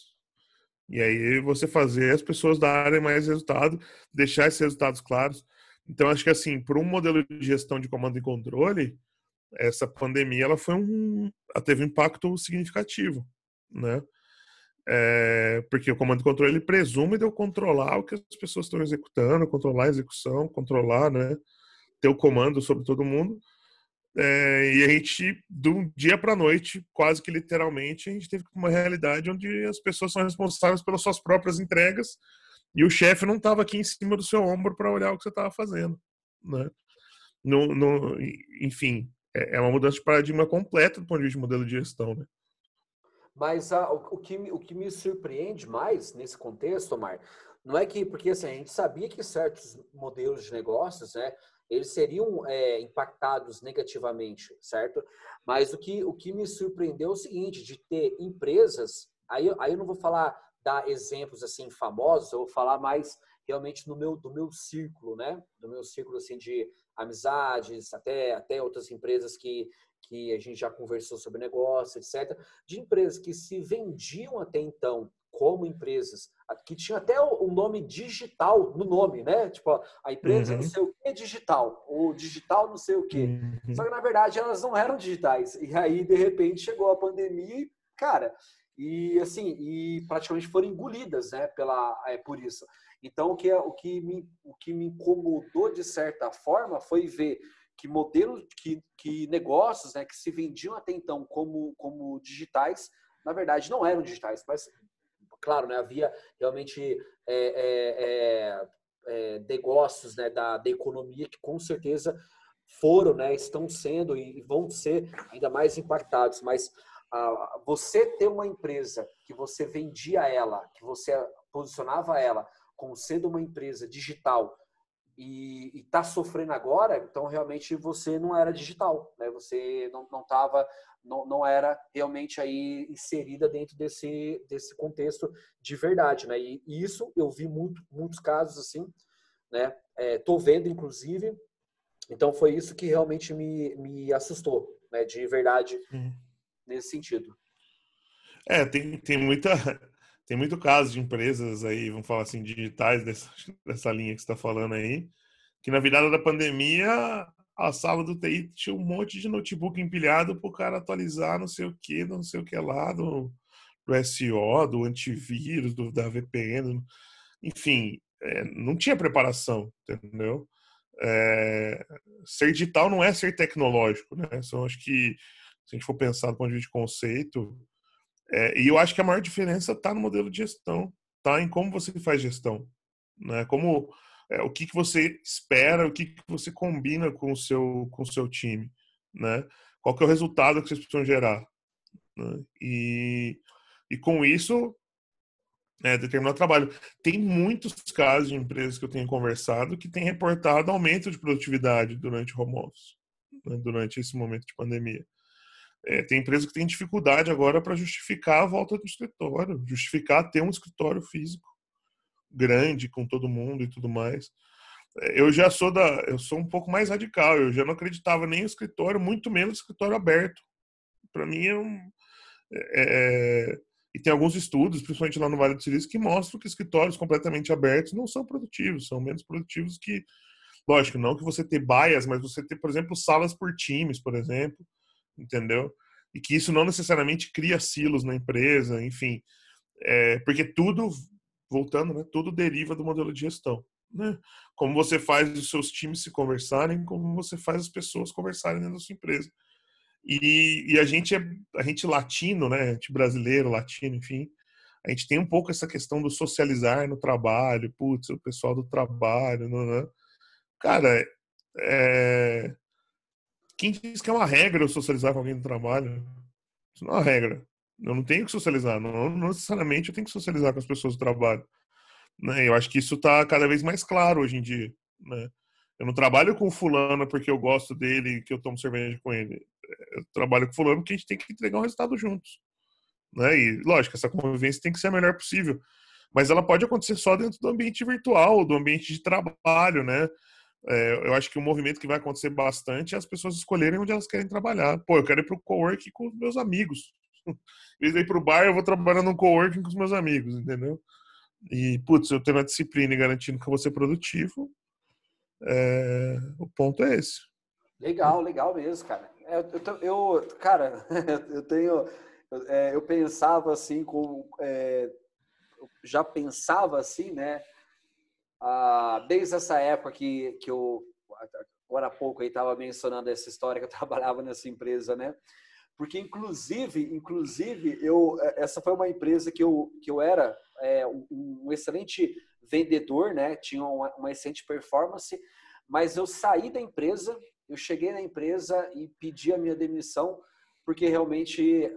E 0.89 1.01
aí 1.01 1.39
você 1.39 1.67
fazer 1.67 2.13
as 2.13 2.21
pessoas 2.21 2.57
darem 2.57 2.99
mais 2.99 3.27
resultado, 3.27 3.79
deixar 4.13 4.47
esses 4.47 4.59
resultados 4.59 5.01
claros. 5.01 5.45
Então 5.87 6.09
acho 6.09 6.23
que 6.23 6.29
assim, 6.29 6.59
por 6.59 6.77
um 6.77 6.83
modelo 6.83 7.23
de 7.23 7.45
gestão 7.45 7.79
de 7.79 7.87
comando 7.87 8.17
e 8.17 8.21
controle, 8.21 8.97
essa 9.53 9.87
pandemia 9.87 10.45
ela 10.45 10.57
foi 10.57 10.75
um, 10.75 11.31
ela 11.53 11.63
teve 11.63 11.83
um 11.83 11.87
impacto 11.87 12.35
significativo, 12.37 13.25
né? 13.71 14.01
É, 14.87 15.61
porque 15.69 15.91
o 15.91 15.95
comando 15.95 16.21
e 16.21 16.23
controle 16.23 16.53
ele 16.53 16.59
presume 16.59 17.17
de 17.17 17.23
eu 17.23 17.31
controlar 17.31 17.97
o 17.97 18.03
que 18.03 18.15
as 18.15 18.37
pessoas 18.39 18.65
estão 18.65 18.81
executando, 18.81 19.47
controlar 19.47 19.85
a 19.85 19.89
execução, 19.89 20.47
controlar, 20.47 21.11
né? 21.11 21.35
Ter 22.01 22.07
o 22.07 22.15
comando 22.15 22.61
sobre 22.61 22.83
todo 22.83 23.03
mundo. 23.03 23.39
É, 24.17 24.73
e 24.73 24.83
a 24.83 24.89
gente, 24.89 25.43
de 25.49 25.69
um 25.69 25.91
dia 25.95 26.17
para 26.17 26.33
a 26.33 26.35
noite, 26.35 26.85
quase 26.93 27.21
que 27.21 27.31
literalmente, 27.31 28.09
a 28.09 28.13
gente 28.13 28.27
teve 28.27 28.43
uma 28.55 28.69
realidade 28.69 29.29
onde 29.29 29.65
as 29.65 29.79
pessoas 29.79 30.11
são 30.11 30.23
responsáveis 30.23 30.81
pelas 30.81 31.01
suas 31.01 31.21
próprias 31.21 31.59
entregas 31.59 32.17
e 32.75 32.83
o 32.83 32.89
chefe 32.89 33.25
não 33.25 33.35
estava 33.35 33.61
aqui 33.61 33.77
em 33.77 33.83
cima 33.83 34.15
do 34.17 34.23
seu 34.23 34.43
ombro 34.43 34.75
para 34.75 34.91
olhar 34.91 35.11
o 35.11 35.17
que 35.17 35.23
você 35.23 35.29
estava 35.29 35.51
fazendo. 35.51 35.99
Né? 36.43 36.69
No, 37.43 37.73
no, 37.73 38.17
enfim, 38.61 39.11
é, 39.35 39.57
é 39.57 39.61
uma 39.61 39.71
mudança 39.71 39.97
de 39.97 40.03
paradigma 40.03 40.45
completa 40.45 40.99
do 40.99 41.07
ponto 41.07 41.19
de 41.19 41.25
vista 41.25 41.37
de 41.37 41.41
modelo 41.41 41.65
de 41.65 41.71
gestão. 41.71 42.15
Né? 42.15 42.25
Mas 43.35 43.71
ah, 43.71 43.89
o, 43.91 44.17
que, 44.17 44.35
o 44.51 44.59
que 44.59 44.75
me 44.75 44.91
surpreende 44.91 45.67
mais 45.67 46.13
nesse 46.13 46.37
contexto, 46.37 46.93
Omar, 46.93 47.19
não 47.63 47.77
é 47.77 47.85
que, 47.85 48.05
porque 48.05 48.29
assim, 48.29 48.47
a 48.47 48.53
gente 48.53 48.71
sabia 48.71 49.09
que 49.09 49.23
certos 49.23 49.77
modelos 49.93 50.45
de 50.45 50.53
negócios, 50.53 51.13
né, 51.13 51.33
eles 51.69 51.93
seriam 51.93 52.45
é, 52.47 52.79
impactados 52.81 53.61
negativamente, 53.61 54.55
certo? 54.59 55.03
Mas 55.45 55.73
o 55.73 55.77
que, 55.77 56.03
o 56.03 56.13
que 56.13 56.33
me 56.33 56.47
surpreendeu 56.47 57.09
é 57.09 57.13
o 57.13 57.15
seguinte, 57.15 57.63
de 57.63 57.77
ter 57.77 58.15
empresas, 58.19 59.07
aí, 59.29 59.53
aí 59.59 59.73
eu 59.73 59.77
não 59.77 59.85
vou 59.85 59.95
falar, 59.95 60.35
dar 60.63 60.89
exemplos 60.89 61.43
assim 61.43 61.69
famosos, 61.69 62.31
eu 62.31 62.39
vou 62.39 62.47
falar 62.47 62.79
mais 62.79 63.17
realmente 63.47 63.87
no 63.87 63.95
meu, 63.95 64.15
do 64.15 64.31
meu 64.31 64.51
círculo, 64.51 65.15
né? 65.15 65.41
Do 65.59 65.67
meu 65.67 65.83
círculo 65.83 66.17
assim 66.17 66.37
de 66.37 66.69
amizades, 66.95 67.93
até, 67.93 68.33
até 68.33 68.61
outras 68.61 68.91
empresas 68.91 69.35
que, 69.37 69.67
que 70.03 70.33
a 70.33 70.39
gente 70.39 70.59
já 70.59 70.69
conversou 70.69 71.17
sobre 71.17 71.39
negócio, 71.39 71.99
etc. 71.99 72.37
De 72.67 72.79
empresas 72.79 73.17
que 73.17 73.33
se 73.33 73.59
vendiam 73.61 74.39
até 74.39 74.59
então 74.59 75.11
como 75.39 75.65
empresas, 75.65 76.29
que 76.65 76.75
tinha 76.75 76.97
até 76.97 77.17
o 77.21 77.47
nome 77.47 77.79
digital 77.79 78.73
no 78.75 78.83
nome, 78.83 79.23
né? 79.23 79.49
Tipo, 79.49 79.81
a 80.03 80.11
empresa 80.11 80.51
uhum. 80.51 80.59
não 80.59 80.67
sei 80.67 80.83
o 80.83 80.93
que 80.93 81.13
digital, 81.13 81.85
o 81.87 82.13
digital 82.13 82.67
não 82.67 82.75
sei 82.75 82.97
o 82.97 83.07
que. 83.07 83.23
Uhum. 83.23 83.73
Só 83.73 83.85
que 83.85 83.89
na 83.89 84.01
verdade 84.01 84.37
elas 84.37 84.61
não 84.61 84.75
eram 84.75 84.97
digitais. 84.97 85.55
E 85.55 85.73
aí 85.77 86.03
de 86.03 86.15
repente 86.15 86.59
chegou 86.59 86.91
a 86.91 86.97
pandemia, 86.97 87.55
e, 87.55 87.71
cara, 87.95 88.35
e 88.77 89.17
assim, 89.21 89.47
e 89.57 90.05
praticamente 90.09 90.49
foram 90.49 90.67
engolidas, 90.67 91.31
né, 91.31 91.47
pela 91.47 92.03
é, 92.07 92.17
por 92.17 92.37
isso. 92.37 92.65
Então 93.01 93.31
o 93.31 93.35
que 93.37 93.49
é, 93.49 93.55
o 93.55 93.71
que 93.71 94.01
me 94.01 94.29
o 94.43 94.53
que 94.55 94.73
me 94.73 94.87
incomodou 94.87 95.73
de 95.73 95.85
certa 95.85 96.33
forma 96.33 96.81
foi 96.81 97.07
ver 97.07 97.39
que 97.77 97.87
modelos 97.87 98.45
que, 98.57 98.83
que 98.97 99.25
negócios, 99.27 99.93
né, 99.93 100.03
que 100.03 100.17
se 100.17 100.31
vendiam 100.31 100.75
até 100.75 100.91
então 100.91 101.23
como 101.23 101.73
como 101.77 102.19
digitais, 102.19 102.89
na 103.25 103.31
verdade 103.31 103.71
não 103.71 103.85
eram 103.85 104.01
digitais, 104.01 104.43
mas 104.45 104.67
claro, 105.41 105.67
né, 105.67 105.75
havia 105.75 106.13
realmente 106.39 106.97
é, 107.27 107.35
é, 107.35 108.03
é, 108.03 108.67
é, 109.07 109.39
negócios 109.39 110.15
né, 110.15 110.29
da, 110.29 110.57
da 110.57 110.69
economia 110.69 111.27
que 111.27 111.39
com 111.41 111.59
certeza 111.59 112.15
foram, 112.79 113.13
né, 113.13 113.33
estão 113.33 113.67
sendo 113.67 114.15
e 114.15 114.41
vão 114.41 114.69
ser 114.69 115.09
ainda 115.31 115.49
mais 115.49 115.77
impactados. 115.77 116.41
Mas 116.41 116.71
ah, 117.11 117.61
você 117.65 118.05
ter 118.17 118.27
uma 118.27 118.45
empresa 118.45 119.09
que 119.25 119.33
você 119.33 119.65
vendia 119.65 120.27
ela, 120.27 120.65
que 120.75 120.83
você 120.83 121.11
posicionava 121.51 122.19
ela 122.19 122.47
como 122.75 122.95
sendo 122.95 123.27
uma 123.27 123.41
empresa 123.41 123.87
digital 123.87 124.55
e 125.21 125.79
está 125.79 126.01
sofrendo 126.01 126.53
agora, 126.53 126.97
então 126.97 127.25
realmente 127.25 127.75
você 127.75 128.17
não 128.17 128.35
era 128.37 128.53
digital, 128.53 129.13
né? 129.19 129.29
Você 129.31 129.89
não 129.91 130.03
estava 130.21 130.65
não, 131.03 131.25
não 131.25 131.45
era 131.45 131.79
realmente 131.93 132.39
aí 132.39 132.87
inserida 132.89 133.49
dentro 133.49 133.75
desse, 133.75 134.43
desse 134.47 134.75
contexto 134.75 135.31
de 135.61 135.75
verdade, 135.75 136.27
né? 136.27 136.39
E, 136.39 136.61
e 136.65 136.81
isso 136.81 137.11
eu 137.15 137.29
vi 137.29 137.47
muito, 137.47 137.81
muitos 137.91 138.19
casos 138.19 138.57
assim, 138.57 138.87
né? 139.51 139.75
Estou 139.97 140.39
é, 140.39 140.41
vendo, 140.41 140.67
inclusive. 140.67 141.37
Então 142.09 142.33
foi 142.33 142.55
isso 142.55 142.75
que 142.75 142.85
realmente 142.85 143.33
me, 143.33 143.75
me 143.75 144.13
assustou, 144.13 144.77
né? 144.91 145.03
De 145.03 145.25
verdade, 145.27 145.77
uhum. 145.91 146.13
nesse 146.65 146.89
sentido. 146.89 147.35
É, 148.47 148.65
tem, 148.65 148.97
tem 148.99 149.17
muita 149.17 149.51
tem 150.29 150.37
muito 150.37 150.59
caso 150.59 150.93
de 150.93 150.99
empresas 150.99 151.65
aí, 151.65 151.89
vamos 151.89 152.05
falar 152.05 152.21
assim, 152.21 152.43
digitais 152.43 153.03
dessa, 153.03 153.31
dessa 153.65 153.91
linha 153.91 154.13
que 154.13 154.21
está 154.21 154.35
falando 154.35 154.75
aí, 154.75 155.09
que 155.63 155.71
na 155.71 155.79
virada 155.79 156.07
da 156.11 156.19
pandemia 156.19 157.27
a 157.57 157.73
sala 157.73 158.03
do 158.03 158.15
TI 158.15 158.51
tinha 158.53 158.75
um 158.75 158.85
monte 158.85 159.19
de 159.19 159.27
notebook 159.27 159.81
empilhado 159.81 160.39
para 160.39 160.47
o 160.47 160.53
cara 160.53 160.77
atualizar 160.77 161.39
não 161.39 161.47
sei 161.47 161.65
o 161.65 161.77
que, 161.81 162.05
não 162.05 162.21
sei 162.21 162.39
o 162.39 162.45
que 162.45 162.55
lá, 162.55 162.93
do, 162.93 163.33
do 163.87 164.03
SEO, 164.05 164.67
do 164.67 164.85
antivírus, 164.85 165.73
do, 165.73 165.91
da 165.91 166.07
VPN. 166.07 166.79
Enfim, 167.41 167.99
é, 168.21 168.43
não 168.53 168.77
tinha 168.77 168.95
preparação, 168.95 169.73
entendeu? 169.81 170.47
É, 171.01 171.85
ser 172.23 172.51
digital 172.51 172.87
não 172.87 173.03
é 173.03 173.11
ser 173.13 173.35
tecnológico, 173.35 174.15
né? 174.15 174.29
Então, 174.33 174.63
acho 174.63 174.77
que, 174.81 175.15
se 175.65 175.75
a 175.75 175.75
gente 175.75 175.85
for 175.85 175.95
pensar 175.95 176.29
do 176.31 176.37
ponto 176.37 176.49
de 176.49 176.55
vista 176.55 176.67
de 176.67 176.71
conceito, 176.71 177.57
é, 178.31 178.59
e 178.59 178.67
eu 178.67 178.77
acho 178.77 178.93
que 178.93 179.01
a 179.01 179.03
maior 179.03 179.21
diferença 179.21 179.71
está 179.71 179.93
no 179.93 179.99
modelo 179.99 180.29
de 180.29 180.37
gestão, 180.37 180.93
está 181.17 181.41
em 181.41 181.49
como 181.49 181.71
você 181.71 181.91
faz 181.99 182.21
gestão, 182.21 182.67
né? 183.17 183.45
Como 183.45 183.91
é, 184.31 184.41
o 184.41 184.49
que, 184.49 184.67
que 184.67 184.75
você 184.75 185.19
espera, 185.23 185.87
o 185.87 185.91
que, 185.91 186.07
que 186.07 186.21
você 186.27 186.51
combina 186.51 187.11
com 187.11 187.31
o 187.31 187.35
seu, 187.35 187.87
com 187.91 188.03
o 188.03 188.11
seu 188.11 188.27
time, 188.27 188.71
né? 189.13 189.43
Qual 189.81 189.95
que 189.95 190.03
é 190.03 190.05
o 190.05 190.09
resultado 190.09 190.61
que 190.61 190.67
vocês 190.67 190.79
precisam 190.79 191.05
gerar. 191.05 191.43
Né? 192.15 192.43
E, 192.61 193.39
e 193.89 193.97
com 193.97 194.23
isso, 194.23 194.75
é, 195.83 195.97
determinar 195.97 196.31
o 196.31 196.35
trabalho. 196.35 196.69
Tem 197.01 197.17
muitos 197.17 197.73
casos 197.91 198.29
de 198.29 198.35
empresas 198.35 198.77
que 198.77 198.85
eu 198.85 198.89
tenho 198.89 199.07
conversado 199.07 199.77
que 199.77 199.89
têm 199.89 200.03
reportado 200.03 200.71
aumento 200.71 201.09
de 201.09 201.19
produtividade 201.19 201.95
durante 201.95 202.35
o 202.35 202.41
home 202.41 202.59
office, 202.59 202.95
né? 203.45 203.57
durante 203.57 203.99
esse 203.99 204.15
momento 204.17 204.45
de 204.45 204.55
pandemia. 204.55 205.05
É, 205.85 206.03
tem 206.03 206.19
empresas 206.19 206.45
que 206.45 206.53
têm 206.53 206.65
dificuldade 206.65 207.31
agora 207.31 207.61
para 207.61 207.75
justificar 207.75 208.43
a 208.43 208.45
volta 208.45 208.77
do 208.77 208.85
escritório, 208.85 209.63
justificar 209.65 210.29
ter 210.29 210.41
um 210.41 210.49
escritório 210.49 211.01
físico 211.01 211.47
grande 212.31 212.89
com 212.89 213.07
todo 213.07 213.29
mundo 213.29 213.63
e 213.63 213.69
tudo 213.69 213.87
mais. 213.87 214.29
É, 215.01 215.19
eu 215.19 215.31
já 215.31 215.49
sou 215.49 215.71
da, 215.71 216.03
eu 216.07 216.19
sou 216.19 216.39
um 216.39 216.47
pouco 216.47 216.69
mais 216.69 216.89
radical. 216.89 217.37
Eu 217.37 217.51
já 217.51 217.63
não 217.63 217.73
acreditava 217.73 218.27
nem 218.27 218.41
em 218.41 218.45
escritório, 218.45 218.99
muito 218.99 219.31
menos 219.31 219.59
escritório 219.59 219.95
aberto. 219.95 220.41
Para 221.13 221.25
mim 221.25 221.45
é 221.45 221.57
um 221.57 221.79
é, 222.51 223.51
é, 223.51 223.57
e 223.95 223.99
tem 223.99 224.11
alguns 224.11 224.35
estudos, 224.35 224.81
principalmente 224.81 225.19
lá 225.19 225.29
no 225.29 225.37
Vale 225.37 225.55
do 225.55 225.63
Silício, 225.63 225.89
que 225.89 225.97
mostram 225.97 226.39
que 226.39 226.47
escritórios 226.47 226.97
completamente 226.97 227.51
abertos 227.51 227.93
não 227.93 228.05
são 228.05 228.25
produtivos, 228.25 228.87
são 228.87 228.99
menos 229.01 229.23
produtivos 229.23 229.77
que 229.77 230.03
Lógico, 230.69 230.99
não 230.99 231.17
que 231.17 231.23
você 231.23 231.43
ter 231.43 231.65
baias, 231.65 232.05
mas 232.05 232.21
você 232.21 232.45
ter, 232.45 232.55
por 232.55 232.69
exemplo, 232.69 232.95
salas 232.95 233.33
por 233.33 233.55
times, 233.55 233.99
por 233.99 234.13
exemplo, 234.13 234.63
entendeu? 235.21 235.73
E 236.13 236.19
que 236.19 236.35
isso 236.35 236.51
não 236.51 236.65
necessariamente 236.65 237.31
cria 237.31 237.59
silos 237.59 238.03
na 238.03 238.15
empresa, 238.15 238.83
enfim. 238.83 239.21
É, 239.83 240.19
porque 240.19 240.43
tudo, 240.43 240.89
voltando, 241.49 241.93
né, 241.93 242.03
tudo 242.11 242.31
deriva 242.31 242.75
do 242.75 242.83
modelo 242.83 243.13
de 243.13 243.21
gestão. 243.21 243.63
Né? 243.91 244.17
Como 244.55 244.73
você 244.73 244.99
faz 244.99 245.31
os 245.37 245.49
seus 245.49 245.71
times 245.71 246.03
se 246.03 246.11
conversarem, 246.11 246.83
como 246.85 247.15
você 247.15 247.37
faz 247.37 247.63
as 247.63 247.69
pessoas 247.69 248.11
conversarem 248.11 248.59
dentro 248.59 248.75
da 248.75 248.79
sua 248.79 248.93
empresa. 248.93 249.29
E, 250.05 250.65
e 250.69 250.79
a 250.79 250.85
gente 250.85 251.15
é 251.15 251.19
a 251.57 251.63
gente 251.63 251.85
latino, 251.85 252.47
né? 252.47 252.61
A 252.61 252.73
gente 252.73 252.91
brasileiro, 252.91 253.49
latino, 253.49 253.95
enfim. 253.95 254.29
A 254.85 254.91
gente 254.91 255.07
tem 255.07 255.19
um 255.19 255.25
pouco 255.25 255.51
essa 255.51 255.67
questão 255.67 256.01
do 256.01 256.09
socializar 256.09 256.87
no 256.87 256.97
trabalho, 256.97 257.73
putz, 257.77 258.09
o 258.09 258.19
pessoal 258.19 258.55
do 258.55 258.63
trabalho, 258.63 259.49
não, 259.49 259.65
não. 259.65 259.89
cara, 260.59 261.05
é... 261.59 262.55
quem 263.59 263.71
diz 263.71 264.01
que 264.01 264.09
é 264.09 264.13
uma 264.13 264.25
regra 264.25 264.63
eu 264.63 264.69
socializar 264.69 265.11
com 265.11 265.19
alguém 265.19 265.35
do 265.35 265.43
trabalho? 265.43 266.01
Isso 266.73 266.85
não 266.85 266.93
é 266.93 266.95
uma 266.95 267.03
regra. 267.03 267.45
Eu 267.81 267.93
não 267.93 268.03
tenho 268.03 268.25
que 268.25 268.31
socializar, 268.31 268.79
não, 268.79 269.09
não 269.09 269.27
necessariamente 269.27 269.89
eu 269.89 269.95
tenho 269.95 270.05
que 270.05 270.11
socializar 270.11 270.53
com 270.53 270.59
as 270.59 270.65
pessoas 270.65 270.95
do 270.95 270.99
trabalho. 270.99 271.45
Né? 272.17 272.47
Eu 272.47 272.53
acho 272.53 272.69
que 272.69 272.79
isso 272.79 272.95
está 272.95 273.25
cada 273.25 273.49
vez 273.49 273.61
mais 273.61 273.83
claro 273.83 274.21
hoje 274.21 274.37
em 274.37 274.41
dia. 274.41 274.73
Né? 275.01 275.29
Eu 275.77 275.85
não 275.85 275.93
trabalho 275.93 276.35
com 276.35 276.49
fulano 276.49 277.05
porque 277.05 277.29
eu 277.29 277.37
gosto 277.37 277.75
dele, 277.75 278.21
que 278.21 278.33
eu 278.33 278.41
tomo 278.41 278.57
cerveja 278.57 278.97
com 279.03 279.11
ele. 279.11 279.45
Eu 279.91 280.05
trabalho 280.13 280.47
com 280.47 280.53
fulano 280.53 280.77
porque 280.77 280.93
a 280.93 280.97
gente 280.97 281.07
tem 281.07 281.17
que 281.17 281.31
entregar 281.31 281.59
um 281.59 281.63
resultado 281.63 281.97
juntos. 281.97 282.39
Né? 283.13 283.37
E, 283.37 283.61
lógico, 283.65 283.97
essa 283.97 284.09
convivência 284.09 284.61
tem 284.61 284.71
que 284.71 284.79
ser 284.79 284.87
a 284.87 284.91
melhor 284.91 285.15
possível. 285.15 285.59
Mas 286.15 286.29
ela 286.29 286.41
pode 286.41 286.63
acontecer 286.63 286.95
só 286.95 287.17
dentro 287.17 287.37
do 287.41 287.49
ambiente 287.49 287.83
virtual, 287.83 288.45
do 288.45 288.55
ambiente 288.55 288.93
de 288.93 289.03
trabalho, 289.03 289.83
né? 289.83 290.07
É, 290.67 291.07
eu 291.07 291.13
acho 291.13 291.29
que 291.29 291.39
um 291.39 291.43
movimento 291.43 291.79
que 291.79 291.87
vai 291.87 291.97
acontecer 291.97 292.29
bastante 292.29 292.93
é 292.93 292.97
as 292.97 293.05
pessoas 293.05 293.35
escolherem 293.35 293.79
onde 293.79 293.91
elas 293.91 294.07
querem 294.07 294.27
trabalhar. 294.27 294.77
Pô, 294.79 294.97
eu 294.97 295.03
quero 295.03 295.21
ir 295.21 295.25
para 295.25 295.35
o 295.35 295.39
coworking 295.39 295.91
com 295.91 296.07
os 296.07 296.17
meus 296.17 296.37
amigos. 296.37 296.93
De 297.79 297.87
ir 297.87 298.05
para 298.05 298.17
o 298.17 298.23
bar, 298.23 298.45
eu 298.45 298.53
vou 298.53 298.63
trabalhar 298.63 299.01
num 299.01 299.15
coworking 299.15 299.61
com 299.61 299.69
os 299.69 299.75
meus 299.75 299.93
amigos, 299.93 300.35
entendeu? 300.35 300.81
E, 301.49 301.79
putz, 301.85 302.11
eu 302.11 302.21
tendo 302.21 302.39
a 302.39 302.43
disciplina 302.43 302.93
e 302.93 302.97
garantindo 302.97 303.39
que 303.39 303.43
eu 303.43 303.51
vou 303.51 303.57
ser 303.57 303.71
produtivo, 303.71 304.51
é... 305.43 306.17
o 306.37 306.47
ponto 306.47 306.83
é 306.83 306.95
esse. 306.95 307.21
Legal, 307.79 308.21
legal 308.21 308.53
mesmo, 308.53 308.85
cara. 308.85 309.09
É, 309.25 309.39
eu, 309.39 309.77
eu, 309.77 310.27
cara, 310.39 310.85
eu 311.29 311.41
tenho, 311.43 311.87
é, 312.47 312.75
eu 312.75 312.81
pensava 312.81 313.53
assim, 313.53 313.83
com, 313.83 314.27
é, 314.41 314.91
já 315.83 316.03
pensava 316.03 316.79
assim, 316.79 317.11
né? 317.11 317.41
Ah, 318.41 319.05
desde 319.07 319.35
essa 319.35 319.59
época 319.59 319.91
que, 319.91 320.33
que 320.41 320.49
eu, 320.49 320.83
agora 321.69 321.87
há 321.87 321.89
pouco 321.89 322.23
estava 322.23 322.55
mencionando 322.55 323.09
essa 323.09 323.29
história 323.29 323.59
que 323.59 323.65
eu 323.65 323.69
trabalhava 323.79 324.21
nessa 324.21 324.47
empresa, 324.47 324.95
né? 324.95 325.15
Porque 325.77 325.97
inclusive, 325.97 326.93
inclusive 326.93 327.79
eu, 327.81 328.17
essa 328.35 328.61
foi 328.61 328.73
uma 328.73 328.89
empresa 328.89 329.31
que 329.31 329.43
eu, 329.43 329.71
que 329.81 329.89
eu 329.89 330.01
era 330.01 330.37
é, 330.59 330.85
um, 330.85 331.07
um, 331.09 331.53
excelente 331.53 332.13
vendedor, 332.43 333.13
né? 333.13 333.35
Tinha 333.37 333.63
uma, 333.63 333.93
uma, 333.95 334.11
excelente 334.11 334.45
performance, 334.45 335.17
mas 335.67 335.95
eu 335.95 336.05
saí 336.05 336.49
da 336.49 336.59
empresa, 336.59 337.17
eu 337.47 337.55
cheguei 337.55 337.93
na 337.93 338.01
empresa 338.01 338.69
e 338.73 338.89
pedi 338.99 339.31
a 339.31 339.37
minha 339.37 339.55
demissão 339.55 340.21
porque 340.65 340.87
realmente 340.87 341.71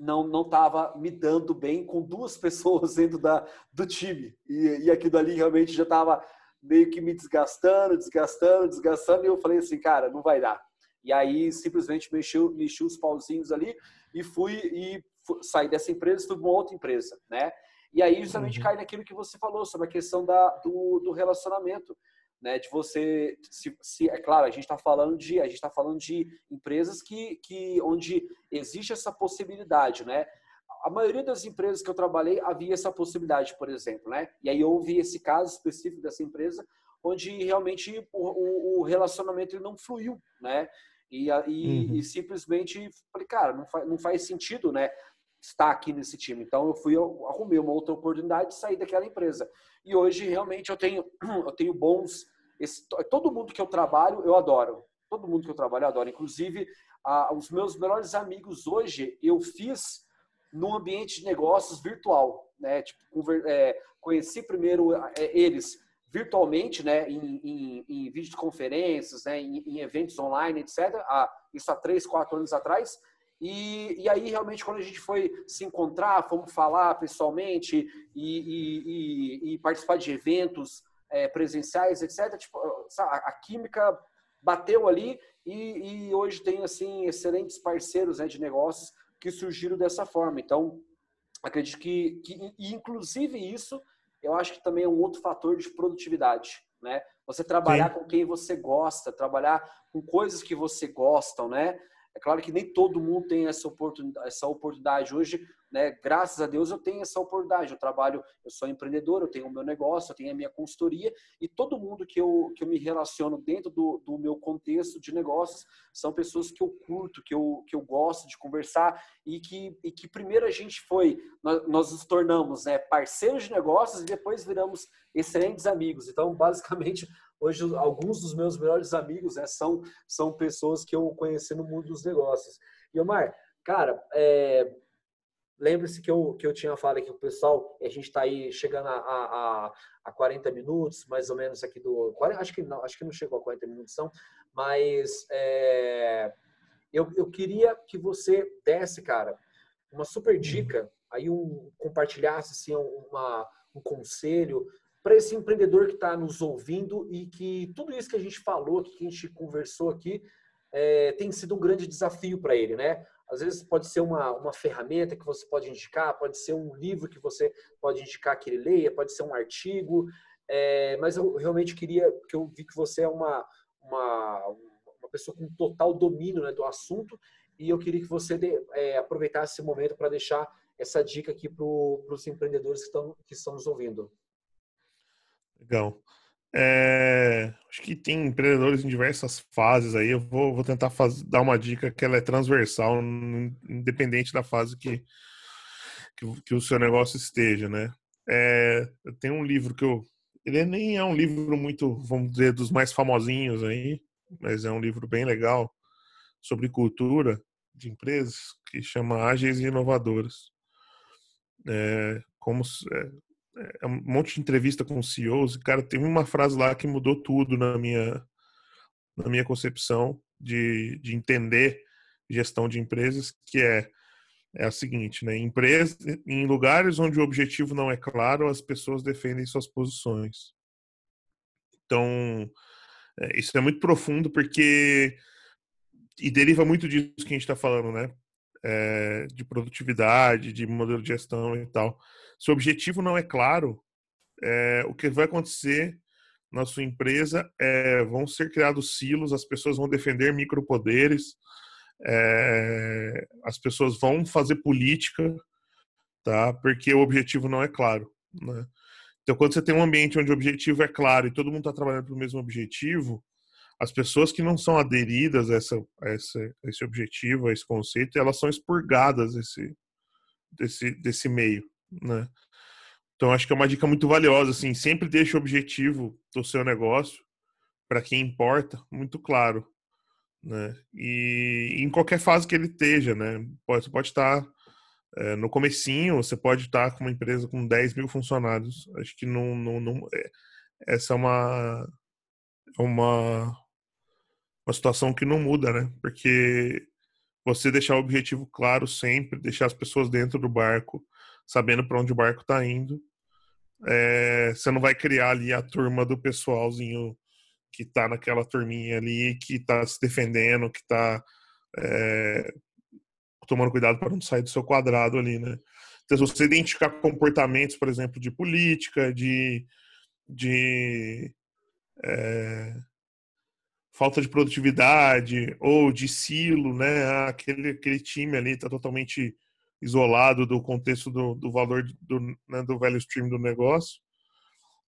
não 0.00 0.26
não 0.26 0.42
estava 0.42 0.96
me 0.96 1.10
dando 1.10 1.54
bem 1.54 1.84
com 1.84 2.00
duas 2.00 2.36
pessoas 2.38 2.94
dentro 2.94 3.18
da, 3.18 3.46
do 3.72 3.86
time 3.86 4.34
e, 4.48 4.84
e 4.84 4.90
aquilo 4.90 5.18
ali 5.18 5.34
realmente 5.34 5.72
já 5.72 5.82
estava 5.82 6.24
meio 6.62 6.90
que 6.90 7.00
me 7.00 7.14
desgastando, 7.14 7.96
desgastando, 7.96 8.68
desgastando 8.68 9.24
e 9.24 9.28
eu 9.28 9.38
falei 9.38 9.58
assim, 9.58 9.78
cara, 9.78 10.10
não 10.10 10.22
vai 10.22 10.40
dar. 10.40 10.60
E 11.02 11.12
aí 11.12 11.50
simplesmente 11.52 12.12
mexi, 12.12 12.38
mexi 12.38 12.84
os 12.84 12.96
pauzinhos 12.96 13.52
ali 13.52 13.74
e 14.14 14.22
fui 14.22 14.54
e 14.54 15.02
fui, 15.26 15.38
saí 15.42 15.68
dessa 15.68 15.90
empresa 15.90 16.24
e 16.24 16.28
fui 16.28 16.36
para 16.36 16.46
uma 16.46 16.56
outra 16.56 16.74
empresa, 16.74 17.18
né? 17.30 17.50
E 17.92 18.02
aí 18.02 18.22
justamente 18.22 18.58
uhum. 18.58 18.64
cai 18.64 18.76
naquilo 18.76 19.04
que 19.04 19.14
você 19.14 19.38
falou 19.38 19.64
sobre 19.64 19.88
a 19.88 19.90
questão 19.90 20.24
da, 20.24 20.48
do, 20.64 21.00
do 21.02 21.12
relacionamento, 21.12 21.96
né? 22.40 22.58
De 22.58 22.68
você, 22.70 23.38
se, 23.50 23.76
se 23.80 24.08
é 24.08 24.18
claro, 24.18 24.46
a 24.46 24.50
gente 24.50 24.64
está 24.64 24.78
falando 24.78 25.16
de 25.16 25.40
a 25.40 25.44
gente 25.44 25.54
está 25.54 25.70
falando 25.70 25.98
de 25.98 26.26
empresas 26.50 27.02
que, 27.02 27.36
que 27.36 27.80
onde 27.82 28.26
existe 28.50 28.92
essa 28.92 29.12
possibilidade, 29.12 30.04
né? 30.04 30.26
A 30.84 30.90
maioria 30.90 31.22
das 31.22 31.44
empresas 31.44 31.82
que 31.82 31.90
eu 31.90 31.94
trabalhei 31.94 32.40
havia 32.40 32.72
essa 32.72 32.90
possibilidade, 32.90 33.56
por 33.58 33.68
exemplo, 33.68 34.10
né? 34.10 34.28
E 34.42 34.48
aí 34.48 34.60
eu 34.60 34.70
ouvi 34.70 34.98
esse 34.98 35.20
caso 35.20 35.54
específico 35.54 36.00
dessa 36.00 36.22
empresa 36.22 36.66
onde 37.02 37.30
realmente 37.42 38.06
o, 38.12 38.80
o 38.80 38.82
relacionamento 38.82 39.58
não 39.60 39.76
fluiu, 39.76 40.20
né? 40.40 40.68
E, 41.10 41.28
e, 41.28 41.30
uhum. 41.30 41.94
e, 41.96 42.02
simplesmente 42.04 42.88
falei, 43.12 43.26
cara, 43.26 43.52
não 43.52 43.66
faz, 43.66 43.88
não 43.88 43.98
faz 43.98 44.26
sentido, 44.26 44.70
né? 44.70 44.88
Estar 45.40 45.70
aqui 45.70 45.92
nesse 45.92 46.16
time. 46.16 46.42
Então 46.44 46.66
eu 46.66 46.74
fui, 46.74 46.96
eu 46.96 47.26
arrumei 47.28 47.58
uma 47.58 47.72
outra 47.72 47.94
oportunidade 47.94 48.50
de 48.50 48.54
sair 48.56 48.76
daquela 48.76 49.06
empresa. 49.06 49.48
E 49.84 49.94
hoje 49.94 50.28
realmente 50.28 50.70
eu 50.70 50.76
tenho, 50.76 51.04
eu 51.22 51.52
tenho 51.52 51.74
bons. 51.74 52.26
Esse, 52.58 52.86
todo 53.10 53.32
mundo 53.32 53.52
que 53.52 53.60
eu 53.60 53.66
trabalho 53.66 54.22
eu 54.24 54.34
adoro. 54.36 54.84
Todo 55.08 55.26
mundo 55.26 55.44
que 55.44 55.50
eu 55.50 55.54
trabalho 55.54 55.84
eu 55.84 55.88
adoro. 55.88 56.08
Inclusive 56.08 56.66
a, 57.04 57.34
os 57.34 57.50
meus 57.50 57.78
melhores 57.78 58.14
amigos 58.14 58.66
hoje 58.66 59.18
eu 59.22 59.40
fiz 59.40 60.04
no 60.52 60.74
ambiente 60.74 61.20
de 61.20 61.24
negócios 61.24 61.80
virtual, 61.82 62.52
né? 62.58 62.82
Tipo, 62.82 63.32
é, 63.46 63.76
conheci 64.00 64.42
primeiro 64.42 64.94
é, 64.94 65.12
eles 65.32 65.78
virtualmente, 66.12 66.84
né, 66.84 67.08
em, 67.08 67.40
em, 67.44 67.84
em 67.88 68.10
videoconferências, 68.10 69.24
né, 69.24 69.40
em, 69.40 69.58
em, 69.64 69.78
eventos 69.78 70.18
online, 70.18 70.60
etc. 70.60 70.92
Ah, 71.06 71.32
isso 71.54 71.70
há 71.70 71.76
três, 71.76 72.04
quatro 72.04 72.36
anos 72.36 72.52
atrás. 72.52 72.98
E, 73.40 74.02
e 74.02 74.08
aí, 74.08 74.28
realmente, 74.28 74.64
quando 74.64 74.78
a 74.78 74.82
gente 74.82 75.00
foi 75.00 75.32
se 75.46 75.64
encontrar, 75.64 76.28
fomos 76.28 76.52
falar 76.52 76.94
pessoalmente 76.96 77.86
e, 78.14 79.44
e, 79.44 79.54
e 79.54 79.58
participar 79.58 79.96
de 79.96 80.12
eventos 80.12 80.84
é, 81.08 81.26
presenciais, 81.26 82.02
etc., 82.02 82.36
tipo, 82.36 82.58
a, 82.98 83.32
química 83.42 83.98
bateu 84.42 84.86
ali 84.86 85.18
e, 85.46 86.14
hoje 86.14 86.42
tem, 86.42 86.62
assim, 86.62 87.06
excelentes 87.06 87.58
parceiros 87.58 88.18
né, 88.18 88.26
de 88.26 88.40
negócios 88.40 88.92
que 89.18 89.30
surgiram 89.30 89.76
dessa 89.76 90.04
forma. 90.04 90.38
Então, 90.38 90.80
acredito 91.42 91.78
que, 91.78 92.20
que 92.24 92.54
inclusive 92.58 93.38
isso, 93.38 93.80
eu 94.22 94.34
acho 94.34 94.52
que 94.52 94.62
também 94.62 94.84
é 94.84 94.88
um 94.88 95.00
outro 95.00 95.20
fator 95.20 95.56
de 95.56 95.68
produtividade, 95.70 96.62
né? 96.80 97.02
Você 97.26 97.42
trabalhar 97.42 97.92
Sim. 97.92 97.98
com 97.98 98.04
quem 98.06 98.24
você 98.24 98.56
gosta, 98.56 99.12
trabalhar 99.12 99.62
com 99.92 100.02
coisas 100.02 100.42
que 100.42 100.54
você 100.54 100.86
gostam, 100.86 101.48
né? 101.48 101.78
É 102.14 102.20
claro 102.20 102.42
que 102.42 102.52
nem 102.52 102.72
todo 102.72 103.00
mundo 103.00 103.28
tem 103.28 103.46
essa 103.46 103.68
oportunidade, 103.68 104.26
essa 104.26 104.46
oportunidade 104.46 105.14
hoje, 105.14 105.46
né? 105.70 105.92
Graças 106.02 106.40
a 106.40 106.46
Deus 106.46 106.70
eu 106.70 106.78
tenho 106.78 107.02
essa 107.02 107.20
oportunidade. 107.20 107.72
Eu 107.72 107.78
trabalho, 107.78 108.22
eu 108.44 108.50
sou 108.50 108.68
empreendedor, 108.68 109.22
eu 109.22 109.28
tenho 109.28 109.46
o 109.46 109.52
meu 109.52 109.62
negócio, 109.62 110.10
eu 110.10 110.16
tenho 110.16 110.32
a 110.32 110.34
minha 110.34 110.50
consultoria 110.50 111.12
e 111.40 111.48
todo 111.48 111.78
mundo 111.78 112.04
que 112.04 112.20
eu, 112.20 112.52
que 112.56 112.64
eu 112.64 112.68
me 112.68 112.78
relaciono 112.78 113.38
dentro 113.38 113.70
do, 113.70 114.02
do 114.04 114.18
meu 114.18 114.36
contexto 114.36 115.00
de 115.00 115.14
negócios 115.14 115.64
são 115.92 116.12
pessoas 116.12 116.50
que 116.50 116.62
eu 116.62 116.68
curto, 116.86 117.22
que 117.24 117.34
eu, 117.34 117.64
que 117.68 117.76
eu 117.76 117.80
gosto 117.80 118.26
de 118.26 118.36
conversar 118.36 119.00
e 119.24 119.38
que, 119.40 119.78
e 119.84 119.92
que 119.92 120.08
primeiro 120.08 120.46
a 120.46 120.50
gente 120.50 120.80
foi, 120.82 121.16
nós, 121.42 121.68
nós 121.68 121.92
nos 121.92 122.04
tornamos 122.04 122.64
né, 122.64 122.78
parceiros 122.78 123.44
de 123.44 123.52
negócios 123.52 124.02
e 124.02 124.06
depois 124.06 124.44
viramos 124.44 124.88
excelentes 125.14 125.66
amigos. 125.66 126.08
Então, 126.08 126.34
basicamente, 126.34 127.06
Hoje, 127.40 127.74
alguns 127.74 128.20
dos 128.20 128.34
meus 128.34 128.58
melhores 128.58 128.92
amigos 128.92 129.36
né, 129.36 129.46
são, 129.46 129.82
são 130.06 130.32
pessoas 130.32 130.84
que 130.84 130.94
eu 130.94 131.08
conheci 131.14 131.54
no 131.54 131.64
mundo 131.64 131.86
dos 131.86 132.04
negócios. 132.04 132.58
E, 132.92 133.00
Omar, 133.00 133.34
cara, 133.64 133.98
é, 134.12 134.70
lembre-se 135.58 136.02
que 136.02 136.10
eu, 136.10 136.34
que 136.34 136.46
eu 136.46 136.52
tinha 136.52 136.76
falado 136.76 136.98
aqui 136.98 137.08
com 137.08 137.16
o 137.16 137.20
pessoal, 137.20 137.78
a 137.80 137.88
gente 137.88 138.04
está 138.04 138.22
aí 138.22 138.52
chegando 138.52 138.88
a, 138.88 138.96
a, 138.96 139.72
a 140.04 140.12
40 140.12 140.50
minutos, 140.52 141.06
mais 141.06 141.30
ou 141.30 141.36
menos, 141.36 141.64
aqui 141.64 141.80
do. 141.80 142.14
Acho 142.38 142.54
que 142.54 142.62
não, 142.62 142.84
acho 142.84 142.98
que 142.98 143.04
não 143.04 143.12
chegou 143.12 143.38
a 143.38 143.42
40 143.42 143.66
minutos, 143.66 143.94
não, 143.96 144.10
mas 144.52 145.26
é, 145.30 146.32
eu, 146.92 147.10
eu 147.16 147.30
queria 147.30 147.74
que 147.86 147.96
você 147.96 148.46
desse, 148.64 149.02
cara, 149.02 149.38
uma 149.90 150.04
super 150.04 150.38
dica, 150.38 150.90
aí 151.10 151.28
um, 151.28 151.70
compartilhasse 151.78 152.52
assim, 152.52 152.74
uma, 152.74 153.48
um 153.74 153.80
conselho 153.80 154.66
para 155.02 155.14
esse 155.14 155.34
empreendedor 155.34 155.86
que 155.86 155.94
está 155.94 156.16
nos 156.16 156.42
ouvindo 156.42 157.06
e 157.10 157.26
que 157.26 157.72
tudo 157.74 157.92
isso 157.92 158.08
que 158.08 158.16
a 158.16 158.20
gente 158.20 158.38
falou, 158.40 158.82
que 158.82 159.06
a 159.06 159.10
gente 159.10 159.28
conversou 159.28 159.88
aqui, 159.88 160.22
é, 160.72 161.12
tem 161.12 161.32
sido 161.32 161.54
um 161.54 161.58
grande 161.58 161.86
desafio 161.86 162.38
para 162.38 162.54
ele, 162.54 162.76
né? 162.76 163.04
Às 163.30 163.40
vezes 163.40 163.62
pode 163.62 163.86
ser 163.86 164.00
uma, 164.00 164.36
uma 164.36 164.52
ferramenta 164.52 165.16
que 165.16 165.24
você 165.24 165.46
pode 165.46 165.68
indicar, 165.68 166.18
pode 166.18 166.36
ser 166.36 166.52
um 166.52 166.74
livro 166.74 167.08
que 167.08 167.18
você 167.18 167.52
pode 167.80 168.00
indicar 168.00 168.38
que 168.38 168.50
ele 168.50 168.62
leia, 168.62 168.94
pode 168.94 169.14
ser 169.14 169.22
um 169.22 169.34
artigo, 169.34 170.06
é, 170.48 170.96
mas 170.96 171.16
eu 171.16 171.36
realmente 171.36 171.74
queria, 171.74 172.12
que 172.28 172.34
eu 172.34 172.46
vi 172.48 172.64
que 172.64 172.74
você 172.74 173.02
é 173.02 173.08
uma, 173.08 173.46
uma, 173.80 174.46
uma 175.00 175.08
pessoa 175.10 175.36
com 175.36 175.48
total 175.54 175.94
domínio 175.94 176.42
né, 176.42 176.52
do 176.52 176.64
assunto 176.64 177.18
e 177.56 177.70
eu 177.70 177.78
queria 177.78 178.00
que 178.00 178.08
você 178.08 178.36
de, 178.36 178.60
é, 178.72 178.98
aproveitasse 178.98 179.54
esse 179.54 179.62
momento 179.62 179.96
para 179.96 180.08
deixar 180.08 180.46
essa 180.76 181.04
dica 181.04 181.30
aqui 181.30 181.48
para 181.48 181.64
os 181.64 182.26
empreendedores 182.26 182.80
que 182.80 182.86
estão, 182.86 183.16
que 183.26 183.34
estão 183.34 183.52
nos 183.52 183.66
ouvindo. 183.66 184.10
Legal. 185.60 186.00
É, 186.54 187.54
acho 187.68 187.80
que 187.82 187.94
tem 187.94 188.26
empreendedores 188.26 188.84
em 188.84 188.88
diversas 188.88 189.44
fases 189.52 189.94
aí. 189.94 190.08
Eu 190.10 190.20
vou, 190.20 190.54
vou 190.54 190.64
tentar 190.64 190.90
faz, 190.90 191.22
dar 191.22 191.40
uma 191.40 191.58
dica 191.58 191.90
que 191.90 192.04
ela 192.04 192.16
é 192.16 192.20
transversal, 192.20 193.00
independente 193.68 194.32
da 194.32 194.42
fase 194.42 194.76
que, 194.76 195.04
que, 196.16 196.42
que 196.44 196.54
o 196.54 196.60
seu 196.60 196.78
negócio 196.78 197.16
esteja, 197.16 197.68
né? 197.68 197.92
É, 198.28 198.88
tem 199.20 199.30
um 199.30 199.44
livro 199.44 199.74
que 199.74 199.84
eu. 199.84 200.04
Ele 200.44 200.64
nem 200.64 200.96
é 200.96 201.04
um 201.04 201.14
livro 201.14 201.56
muito, 201.56 201.94
vamos 202.04 202.32
dizer, 202.32 202.52
dos 202.52 202.70
mais 202.70 202.92
famosinhos 202.92 203.62
aí, 203.62 204.00
mas 204.40 204.64
é 204.64 204.70
um 204.70 204.80
livro 204.80 205.06
bem 205.06 205.24
legal 205.24 205.72
sobre 206.40 206.68
cultura 206.68 207.40
de 207.74 207.90
empresas 207.90 208.36
que 208.70 208.82
chama 208.82 209.24
Ágeis 209.24 209.60
e 209.60 209.64
Inovadoras. 209.66 210.50
É, 211.68 212.22
como 212.38 212.64
é, 213.56 213.78
é, 213.82 213.86
um 213.86 214.00
monte 214.02 214.34
de 214.34 214.40
entrevista 214.40 214.84
com 214.84 215.02
CEOs, 215.02 215.54
e, 215.54 215.60
cara, 215.60 215.82
teve 215.82 216.04
uma 216.04 216.26
frase 216.26 216.56
lá 216.56 216.74
que 216.74 216.86
mudou 216.86 217.20
tudo 217.20 217.56
na 217.56 217.76
minha, 217.78 218.22
na 219.16 219.28
minha 219.28 219.44
concepção 219.44 220.20
de, 220.40 220.98
de 221.02 221.14
entender 221.14 221.82
gestão 222.28 222.68
de 222.68 222.78
empresas, 222.78 223.34
que 223.46 223.58
é, 223.58 223.90
é 224.54 224.64
a 224.66 224.70
seguinte, 224.70 225.24
né? 225.24 225.36
Empresa, 225.36 225.96
em 226.26 226.46
lugares 226.46 226.98
onde 226.98 227.18
o 227.18 227.22
objetivo 227.22 227.74
não 227.74 227.90
é 227.90 227.96
claro, 227.96 228.48
as 228.48 228.60
pessoas 228.60 229.02
defendem 229.02 229.46
suas 229.46 229.66
posições. 229.66 230.52
Então, 231.84 232.50
é, 233.20 233.38
isso 233.38 233.56
é 233.56 233.60
muito 233.60 233.80
profundo 233.80 234.30
porque 234.30 235.16
e 236.20 236.30
deriva 236.30 236.64
muito 236.64 236.88
disso 236.88 237.14
que 237.16 237.26
a 237.26 237.28
gente 237.28 237.40
está 237.42 237.56
falando, 237.56 237.90
né? 237.90 238.12
É, 238.62 239.26
de 239.32 239.42
produtividade, 239.42 240.52
de 240.52 240.66
modelo 240.66 241.00
de 241.00 241.08
gestão 241.08 241.56
e 241.56 241.66
tal. 241.66 241.98
Se 242.38 242.50
o 242.50 242.52
objetivo 242.52 243.00
não 243.00 243.16
é 243.16 243.22
claro, 243.22 243.82
é, 244.42 244.84
o 244.86 244.94
que 244.94 245.08
vai 245.08 245.24
acontecer 245.24 245.98
na 246.52 246.66
sua 246.66 246.82
empresa 246.82 247.50
é 247.60 248.04
vão 248.04 248.26
ser 248.26 248.50
criados 248.50 248.98
silos, 248.98 249.32
as 249.32 249.44
pessoas 249.44 249.76
vão 249.76 249.88
defender 249.88 250.34
micropoderes, 250.34 251.36
é, 252.04 253.26
as 253.44 253.58
pessoas 253.58 253.98
vão 253.98 254.24
fazer 254.26 254.56
política, 254.56 255.34
tá? 256.24 256.52
Porque 256.52 256.92
o 256.92 257.00
objetivo 257.00 257.48
não 257.48 257.62
é 257.62 257.68
claro, 257.68 258.10
né? 258.34 258.66
Então, 259.22 259.36
quando 259.36 259.54
você 259.54 259.62
tem 259.62 259.74
um 259.74 259.82
ambiente 259.82 260.18
onde 260.18 260.30
o 260.30 260.34
objetivo 260.34 260.82
é 260.82 260.88
claro 260.88 261.26
e 261.26 261.32
todo 261.32 261.52
mundo 261.52 261.58
está 261.60 261.72
trabalhando 261.72 262.06
para 262.06 262.14
o 262.14 262.18
mesmo 262.18 262.40
objetivo, 262.40 263.22
as 263.80 263.90
pessoas 263.90 264.30
que 264.30 264.42
não 264.42 264.58
são 264.58 264.76
aderidas 264.76 265.50
a, 265.50 265.54
essa, 265.54 265.76
a, 266.02 266.08
essa, 266.10 266.38
a 266.38 266.68
esse 266.68 266.84
objetivo, 266.84 267.48
a 267.48 267.52
esse 267.52 267.66
conceito, 267.66 268.18
elas 268.18 268.38
são 268.38 268.48
expurgadas 268.48 269.34
desse, 269.34 269.74
desse, 270.52 270.90
desse 271.00 271.28
meio, 271.28 271.64
né? 271.90 272.28
Então, 273.16 273.32
acho 273.32 273.46
que 273.46 273.52
é 273.52 273.56
uma 273.56 273.68
dica 273.68 273.86
muito 273.86 274.08
valiosa, 274.08 274.50
assim, 274.50 274.74
sempre 274.74 275.08
deixe 275.08 275.36
o 275.36 275.40
objetivo 275.40 276.18
do 276.34 276.44
seu 276.44 276.64
negócio, 276.64 277.22
para 277.88 278.00
quem 278.00 278.20
importa, 278.20 278.82
muito 278.90 279.18
claro, 279.18 279.66
né? 280.42 280.74
E 280.94 281.76
em 281.78 281.90
qualquer 281.90 282.18
fase 282.18 282.46
que 282.46 282.54
ele 282.54 282.66
esteja, 282.66 283.14
né? 283.14 283.46
Você 283.66 283.90
pode 283.90 284.08
estar 284.08 284.46
é, 285.16 285.36
no 285.36 285.50
comecinho, 285.50 286.16
você 286.16 286.36
pode 286.36 286.64
estar 286.64 286.92
com 286.92 287.04
uma 287.04 287.10
empresa 287.10 287.48
com 287.48 287.66
10 287.66 287.94
mil 287.94 288.08
funcionários. 288.08 288.88
Acho 288.96 289.16
que 289.16 289.26
não, 289.26 289.54
não, 289.54 289.80
não 289.80 290.08
é, 290.14 290.30
essa 290.88 291.12
é 291.12 291.16
uma, 291.16 291.88
é 292.78 292.82
uma 292.82 293.59
uma 294.70 294.74
situação 294.74 295.12
que 295.12 295.24
não 295.24 295.38
muda, 295.40 295.72
né? 295.72 295.92
Porque 296.00 296.86
você 297.44 297.70
deixar 297.70 297.96
o 297.96 298.00
objetivo 298.00 298.46
claro 298.46 298.86
sempre, 298.86 299.38
deixar 299.38 299.66
as 299.66 299.74
pessoas 299.74 300.08
dentro 300.08 300.38
do 300.38 300.48
barco, 300.48 301.04
sabendo 301.46 301.86
para 301.86 302.00
onde 302.00 302.12
o 302.12 302.14
barco 302.14 302.42
está 302.42 302.64
indo, 302.64 303.00
é, 303.86 304.52
você 304.54 304.70
não 304.70 304.80
vai 304.80 304.94
criar 304.94 305.30
ali 305.30 305.52
a 305.52 305.62
turma 305.62 306.04
do 306.04 306.16
pessoalzinho 306.16 307.16
que 307.72 307.82
está 307.82 308.08
naquela 308.08 308.44
turminha 308.44 308.98
ali, 308.98 309.38
que 309.40 309.56
está 309.56 309.84
se 309.86 309.98
defendendo, 310.00 310.70
que 310.70 310.80
está 310.80 311.22
é, 311.78 312.52
tomando 313.46 313.70
cuidado 313.70 313.98
para 313.98 314.10
não 314.10 314.20
sair 314.20 314.42
do 314.42 314.50
seu 314.50 314.62
quadrado 314.62 315.18
ali, 315.18 315.38
né? 315.38 315.58
Então, 316.04 316.18
se 316.18 316.34
você 316.34 316.44
identificar 316.44 316.90
comportamentos, 316.90 317.76
por 317.76 317.88
exemplo, 317.88 318.20
de 318.20 318.30
política, 318.30 319.12
de, 319.14 319.64
de 320.28 321.32
é, 322.04 322.76
falta 324.00 324.22
de 324.22 324.30
produtividade 324.30 325.54
ou 325.60 325.92
de 325.92 326.08
silo, 326.08 326.74
né? 326.74 327.04
Aquele, 327.28 327.72
aquele 327.72 328.00
time 328.00 328.34
ali 328.34 328.52
está 328.52 328.66
totalmente 328.66 329.36
isolado 329.82 330.46
do 330.46 330.62
contexto 330.62 331.10
do, 331.10 331.34
do 331.34 331.52
valor 331.52 331.86
do, 332.00 332.18
né, 332.48 332.62
do 332.62 332.78
value 332.78 332.96
stream 332.96 333.28
do 333.28 333.38
negócio. 333.38 334.00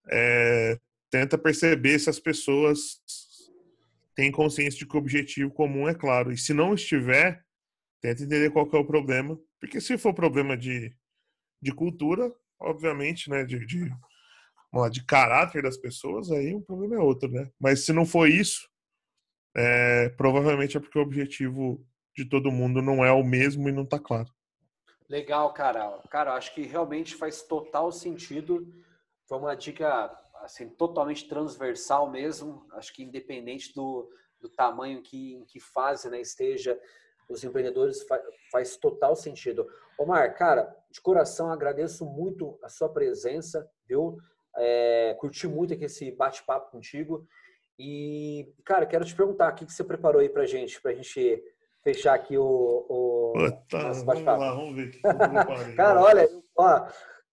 É, 0.10 0.80
tenta 1.10 1.38
perceber 1.38 2.00
se 2.00 2.10
as 2.10 2.20
pessoas 2.20 3.02
têm 4.16 4.32
consciência 4.32 4.80
de 4.80 4.86
que 4.86 4.96
o 4.96 5.00
objetivo 5.00 5.52
comum 5.52 5.90
é 5.90 5.94
claro. 5.94 6.32
E 6.32 6.38
se 6.38 6.54
não 6.54 6.74
estiver, 6.74 7.44
tenta 8.00 8.24
entender 8.24 8.50
qual 8.50 8.70
é 8.72 8.78
o 8.78 8.88
problema. 8.88 9.38
Porque 9.60 9.82
se 9.82 9.98
for 9.98 10.14
problema 10.14 10.56
de, 10.56 10.96
de 11.62 11.74
cultura, 11.74 12.34
obviamente, 12.58 13.30
né, 13.30 13.44
de, 13.44 13.66
de, 13.66 13.92
de 14.90 15.04
caráter 15.04 15.64
das 15.64 15.76
pessoas, 15.76 16.32
aí 16.32 16.56
o 16.56 16.62
problema 16.62 16.96
é 16.96 17.00
outro, 17.00 17.30
né? 17.30 17.52
Mas 17.60 17.84
se 17.84 17.92
não 17.92 18.06
for 18.06 18.30
isso, 18.30 18.71
é, 19.56 20.10
provavelmente 20.10 20.78
é 20.78 20.80
porque 20.80 20.98
o 20.98 21.02
objetivo 21.02 21.86
de 22.16 22.26
todo 22.26 22.52
mundo 22.52 22.82
não 22.82 23.04
é 23.04 23.12
o 23.12 23.24
mesmo 23.24 23.68
e 23.70 23.72
não 23.72 23.84
está 23.84 24.00
claro. 24.00 24.30
Legal, 25.10 25.54
cara. 25.54 26.00
Cara, 26.10 26.34
acho 26.36 26.54
que 26.54 26.62
realmente 26.62 27.16
faz 27.16 27.42
total 27.42 27.92
sentido. 27.92 28.68
Foi 29.28 29.38
uma 29.38 29.56
dica 29.56 30.10
assim 30.36 30.70
totalmente 30.70 31.28
transversal 31.28 32.10
mesmo. 32.10 32.66
Acho 32.74 32.94
que 32.94 33.04
independente 33.04 33.74
do, 33.74 34.10
do 34.40 34.50
tamanho 34.50 35.02
que 35.02 35.36
em 35.36 35.46
que 35.46 35.60
fase 35.60 36.10
né, 36.10 36.22
esteja 36.22 36.80
os 37.32 37.44
empreendedores 37.44 38.04
faz, 38.04 38.22
faz 38.52 38.78
total 38.78 39.16
sentido. 39.16 39.68
Omar, 39.98 40.36
cara, 40.38 40.76
de 40.90 41.02
coração 41.02 41.52
agradeço 41.52 42.06
muito 42.06 42.60
a 42.64 42.70
sua 42.70 42.90
presença, 42.90 43.70
viu? 43.88 44.18
É, 44.58 45.16
curti 45.20 45.48
muito 45.48 45.74
aqui 45.74 45.86
esse 45.86 46.12
bate-papo 46.12 46.72
contigo. 46.72 47.26
E, 47.84 48.54
cara, 48.64 48.86
quero 48.86 49.04
te 49.04 49.16
perguntar, 49.16 49.52
o 49.52 49.56
que, 49.56 49.66
que 49.66 49.74
você 49.74 49.84
preparou 49.84 50.22
aí 50.22 50.30
pra 50.30 50.46
gente, 50.46 50.80
pra 50.80 50.94
gente 50.94 51.44
fechar 51.84 52.14
aqui 52.14 52.38
o, 52.38 52.44
o 52.44 53.34
Puta, 53.34 53.82
nosso 53.82 54.06
bate-papo? 54.06 54.40
Vamos 54.40 54.56
lá, 54.56 54.56
vamos 54.56 54.76
ver. 54.76 55.02
Cara, 55.76 56.00
olha, 56.00 56.30
ó, 56.56 56.88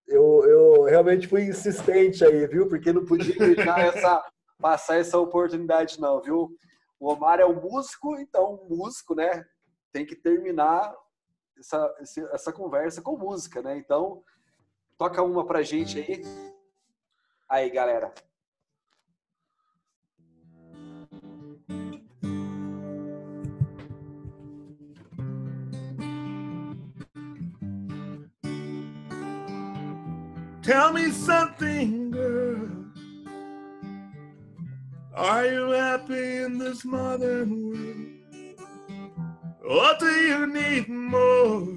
eu, 0.07 0.45
eu 0.47 0.83
realmente 0.85 1.29
fui 1.29 1.43
insistente 1.43 2.25
aí, 2.25 2.47
viu? 2.47 2.67
Porque 2.67 2.95
não 2.95 3.05
podia 3.05 3.37
deixar 3.37 3.79
essa, 3.79 4.25
passar 4.59 4.97
essa 4.97 5.19
oportunidade 5.19 6.01
não, 6.01 6.23
viu? 6.23 6.57
O 6.99 7.13
Omar 7.13 7.41
é 7.41 7.45
um 7.45 7.61
músico, 7.61 8.19
então 8.19 8.67
músico, 8.71 9.15
né? 9.15 9.45
Tem 9.93 10.07
que 10.07 10.17
terminar 10.17 10.95
essa, 11.59 11.95
essa 12.33 12.53
conversa 12.55 13.03
com 13.03 13.19
música, 13.19 13.61
né? 13.61 13.77
Então, 13.77 14.23
toca 14.97 15.23
uma 15.23 15.47
pra 15.47 15.61
gente 15.61 15.99
aí. 15.99 16.23
Aí, 17.51 17.69
galera. 17.69 18.15
Tell 30.69 30.93
me 30.93 31.11
something, 31.11 32.11
girl. 32.11 32.69
Are 35.15 35.47
you 35.47 35.71
happy 35.71 36.43
in 36.43 36.59
this 36.59 36.85
modern 36.85 37.71
world? 37.71 38.61
Or 39.67 39.95
do 39.99 40.11
you 40.11 40.47
need 40.47 40.91
more? 40.91 41.69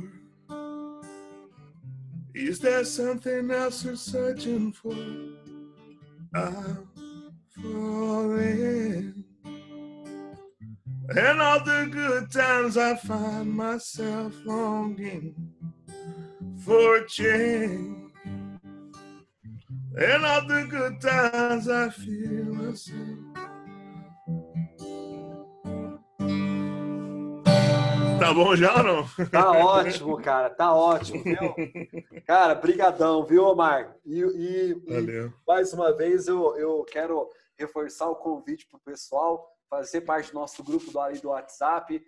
Is 2.35 2.59
there 2.59 2.83
something 2.83 3.49
else 3.49 3.85
you're 3.85 3.95
searching 3.95 4.73
for? 4.73 4.93
I'm 6.35 6.89
falling. 7.63 9.23
And 11.15 11.41
all 11.41 11.63
the 11.63 11.87
good 11.89 12.29
times 12.29 12.75
I 12.75 12.97
find 12.97 13.53
myself 13.53 14.33
longing 14.43 15.33
for 16.65 17.05
change. 17.05 18.00
And 19.93 20.25
all 20.25 20.47
the 20.47 20.65
good 20.69 21.01
times 21.01 21.67
I 21.67 21.89
feel 21.89 22.45
myself. 22.55 23.41
Tá 28.17 28.33
bom 28.33 28.55
já 28.55 28.77
ou 28.77 28.83
não? 28.83 29.27
Tá 29.29 29.51
ótimo, 29.51 30.21
cara. 30.21 30.49
Tá 30.49 30.73
ótimo, 30.73 31.21
viu? 31.21 31.55
Cara, 32.25 32.55
brigadão, 32.55 33.25
viu, 33.25 33.43
Omar? 33.43 33.97
E, 34.05 34.21
e, 34.21 34.71
e 34.71 35.31
mais 35.45 35.73
uma 35.73 35.91
vez 35.91 36.27
eu, 36.27 36.55
eu 36.55 36.85
quero 36.89 37.29
reforçar 37.57 38.07
o 38.07 38.15
convite 38.15 38.67
para 38.67 38.77
o 38.77 38.81
pessoal 38.81 39.51
fazer 39.69 40.01
parte 40.01 40.31
do 40.31 40.35
nosso 40.35 40.63
grupo 40.63 40.89
do, 40.89 40.99
ali 41.01 41.19
do 41.19 41.29
WhatsApp. 41.29 42.01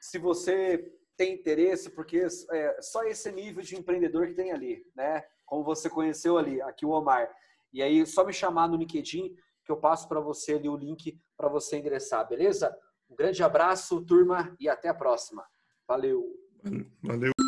Se 0.00 0.18
você 0.18 0.92
tem 1.16 1.34
interesse, 1.34 1.90
porque 1.90 2.26
é 2.50 2.80
só 2.80 3.04
esse 3.04 3.30
nível 3.30 3.62
de 3.62 3.76
empreendedor 3.76 4.26
que 4.26 4.34
tem 4.34 4.50
ali, 4.50 4.84
né? 4.96 5.22
Como 5.50 5.64
você 5.64 5.90
conheceu 5.90 6.38
ali, 6.38 6.62
aqui 6.62 6.86
o 6.86 6.90
Omar. 6.90 7.28
E 7.72 7.82
aí, 7.82 8.06
só 8.06 8.24
me 8.24 8.32
chamar 8.32 8.68
no 8.68 8.76
LinkedIn, 8.76 9.34
que 9.64 9.72
eu 9.72 9.76
passo 9.76 10.08
para 10.08 10.20
você 10.20 10.54
ali 10.54 10.68
o 10.68 10.76
link 10.76 11.20
para 11.36 11.48
você 11.48 11.76
ingressar, 11.76 12.26
beleza? 12.28 12.72
Um 13.10 13.16
grande 13.16 13.42
abraço, 13.42 14.00
turma, 14.06 14.56
e 14.60 14.68
até 14.68 14.88
a 14.88 14.94
próxima. 14.94 15.44
Valeu! 15.88 16.24
Valeu! 17.02 17.39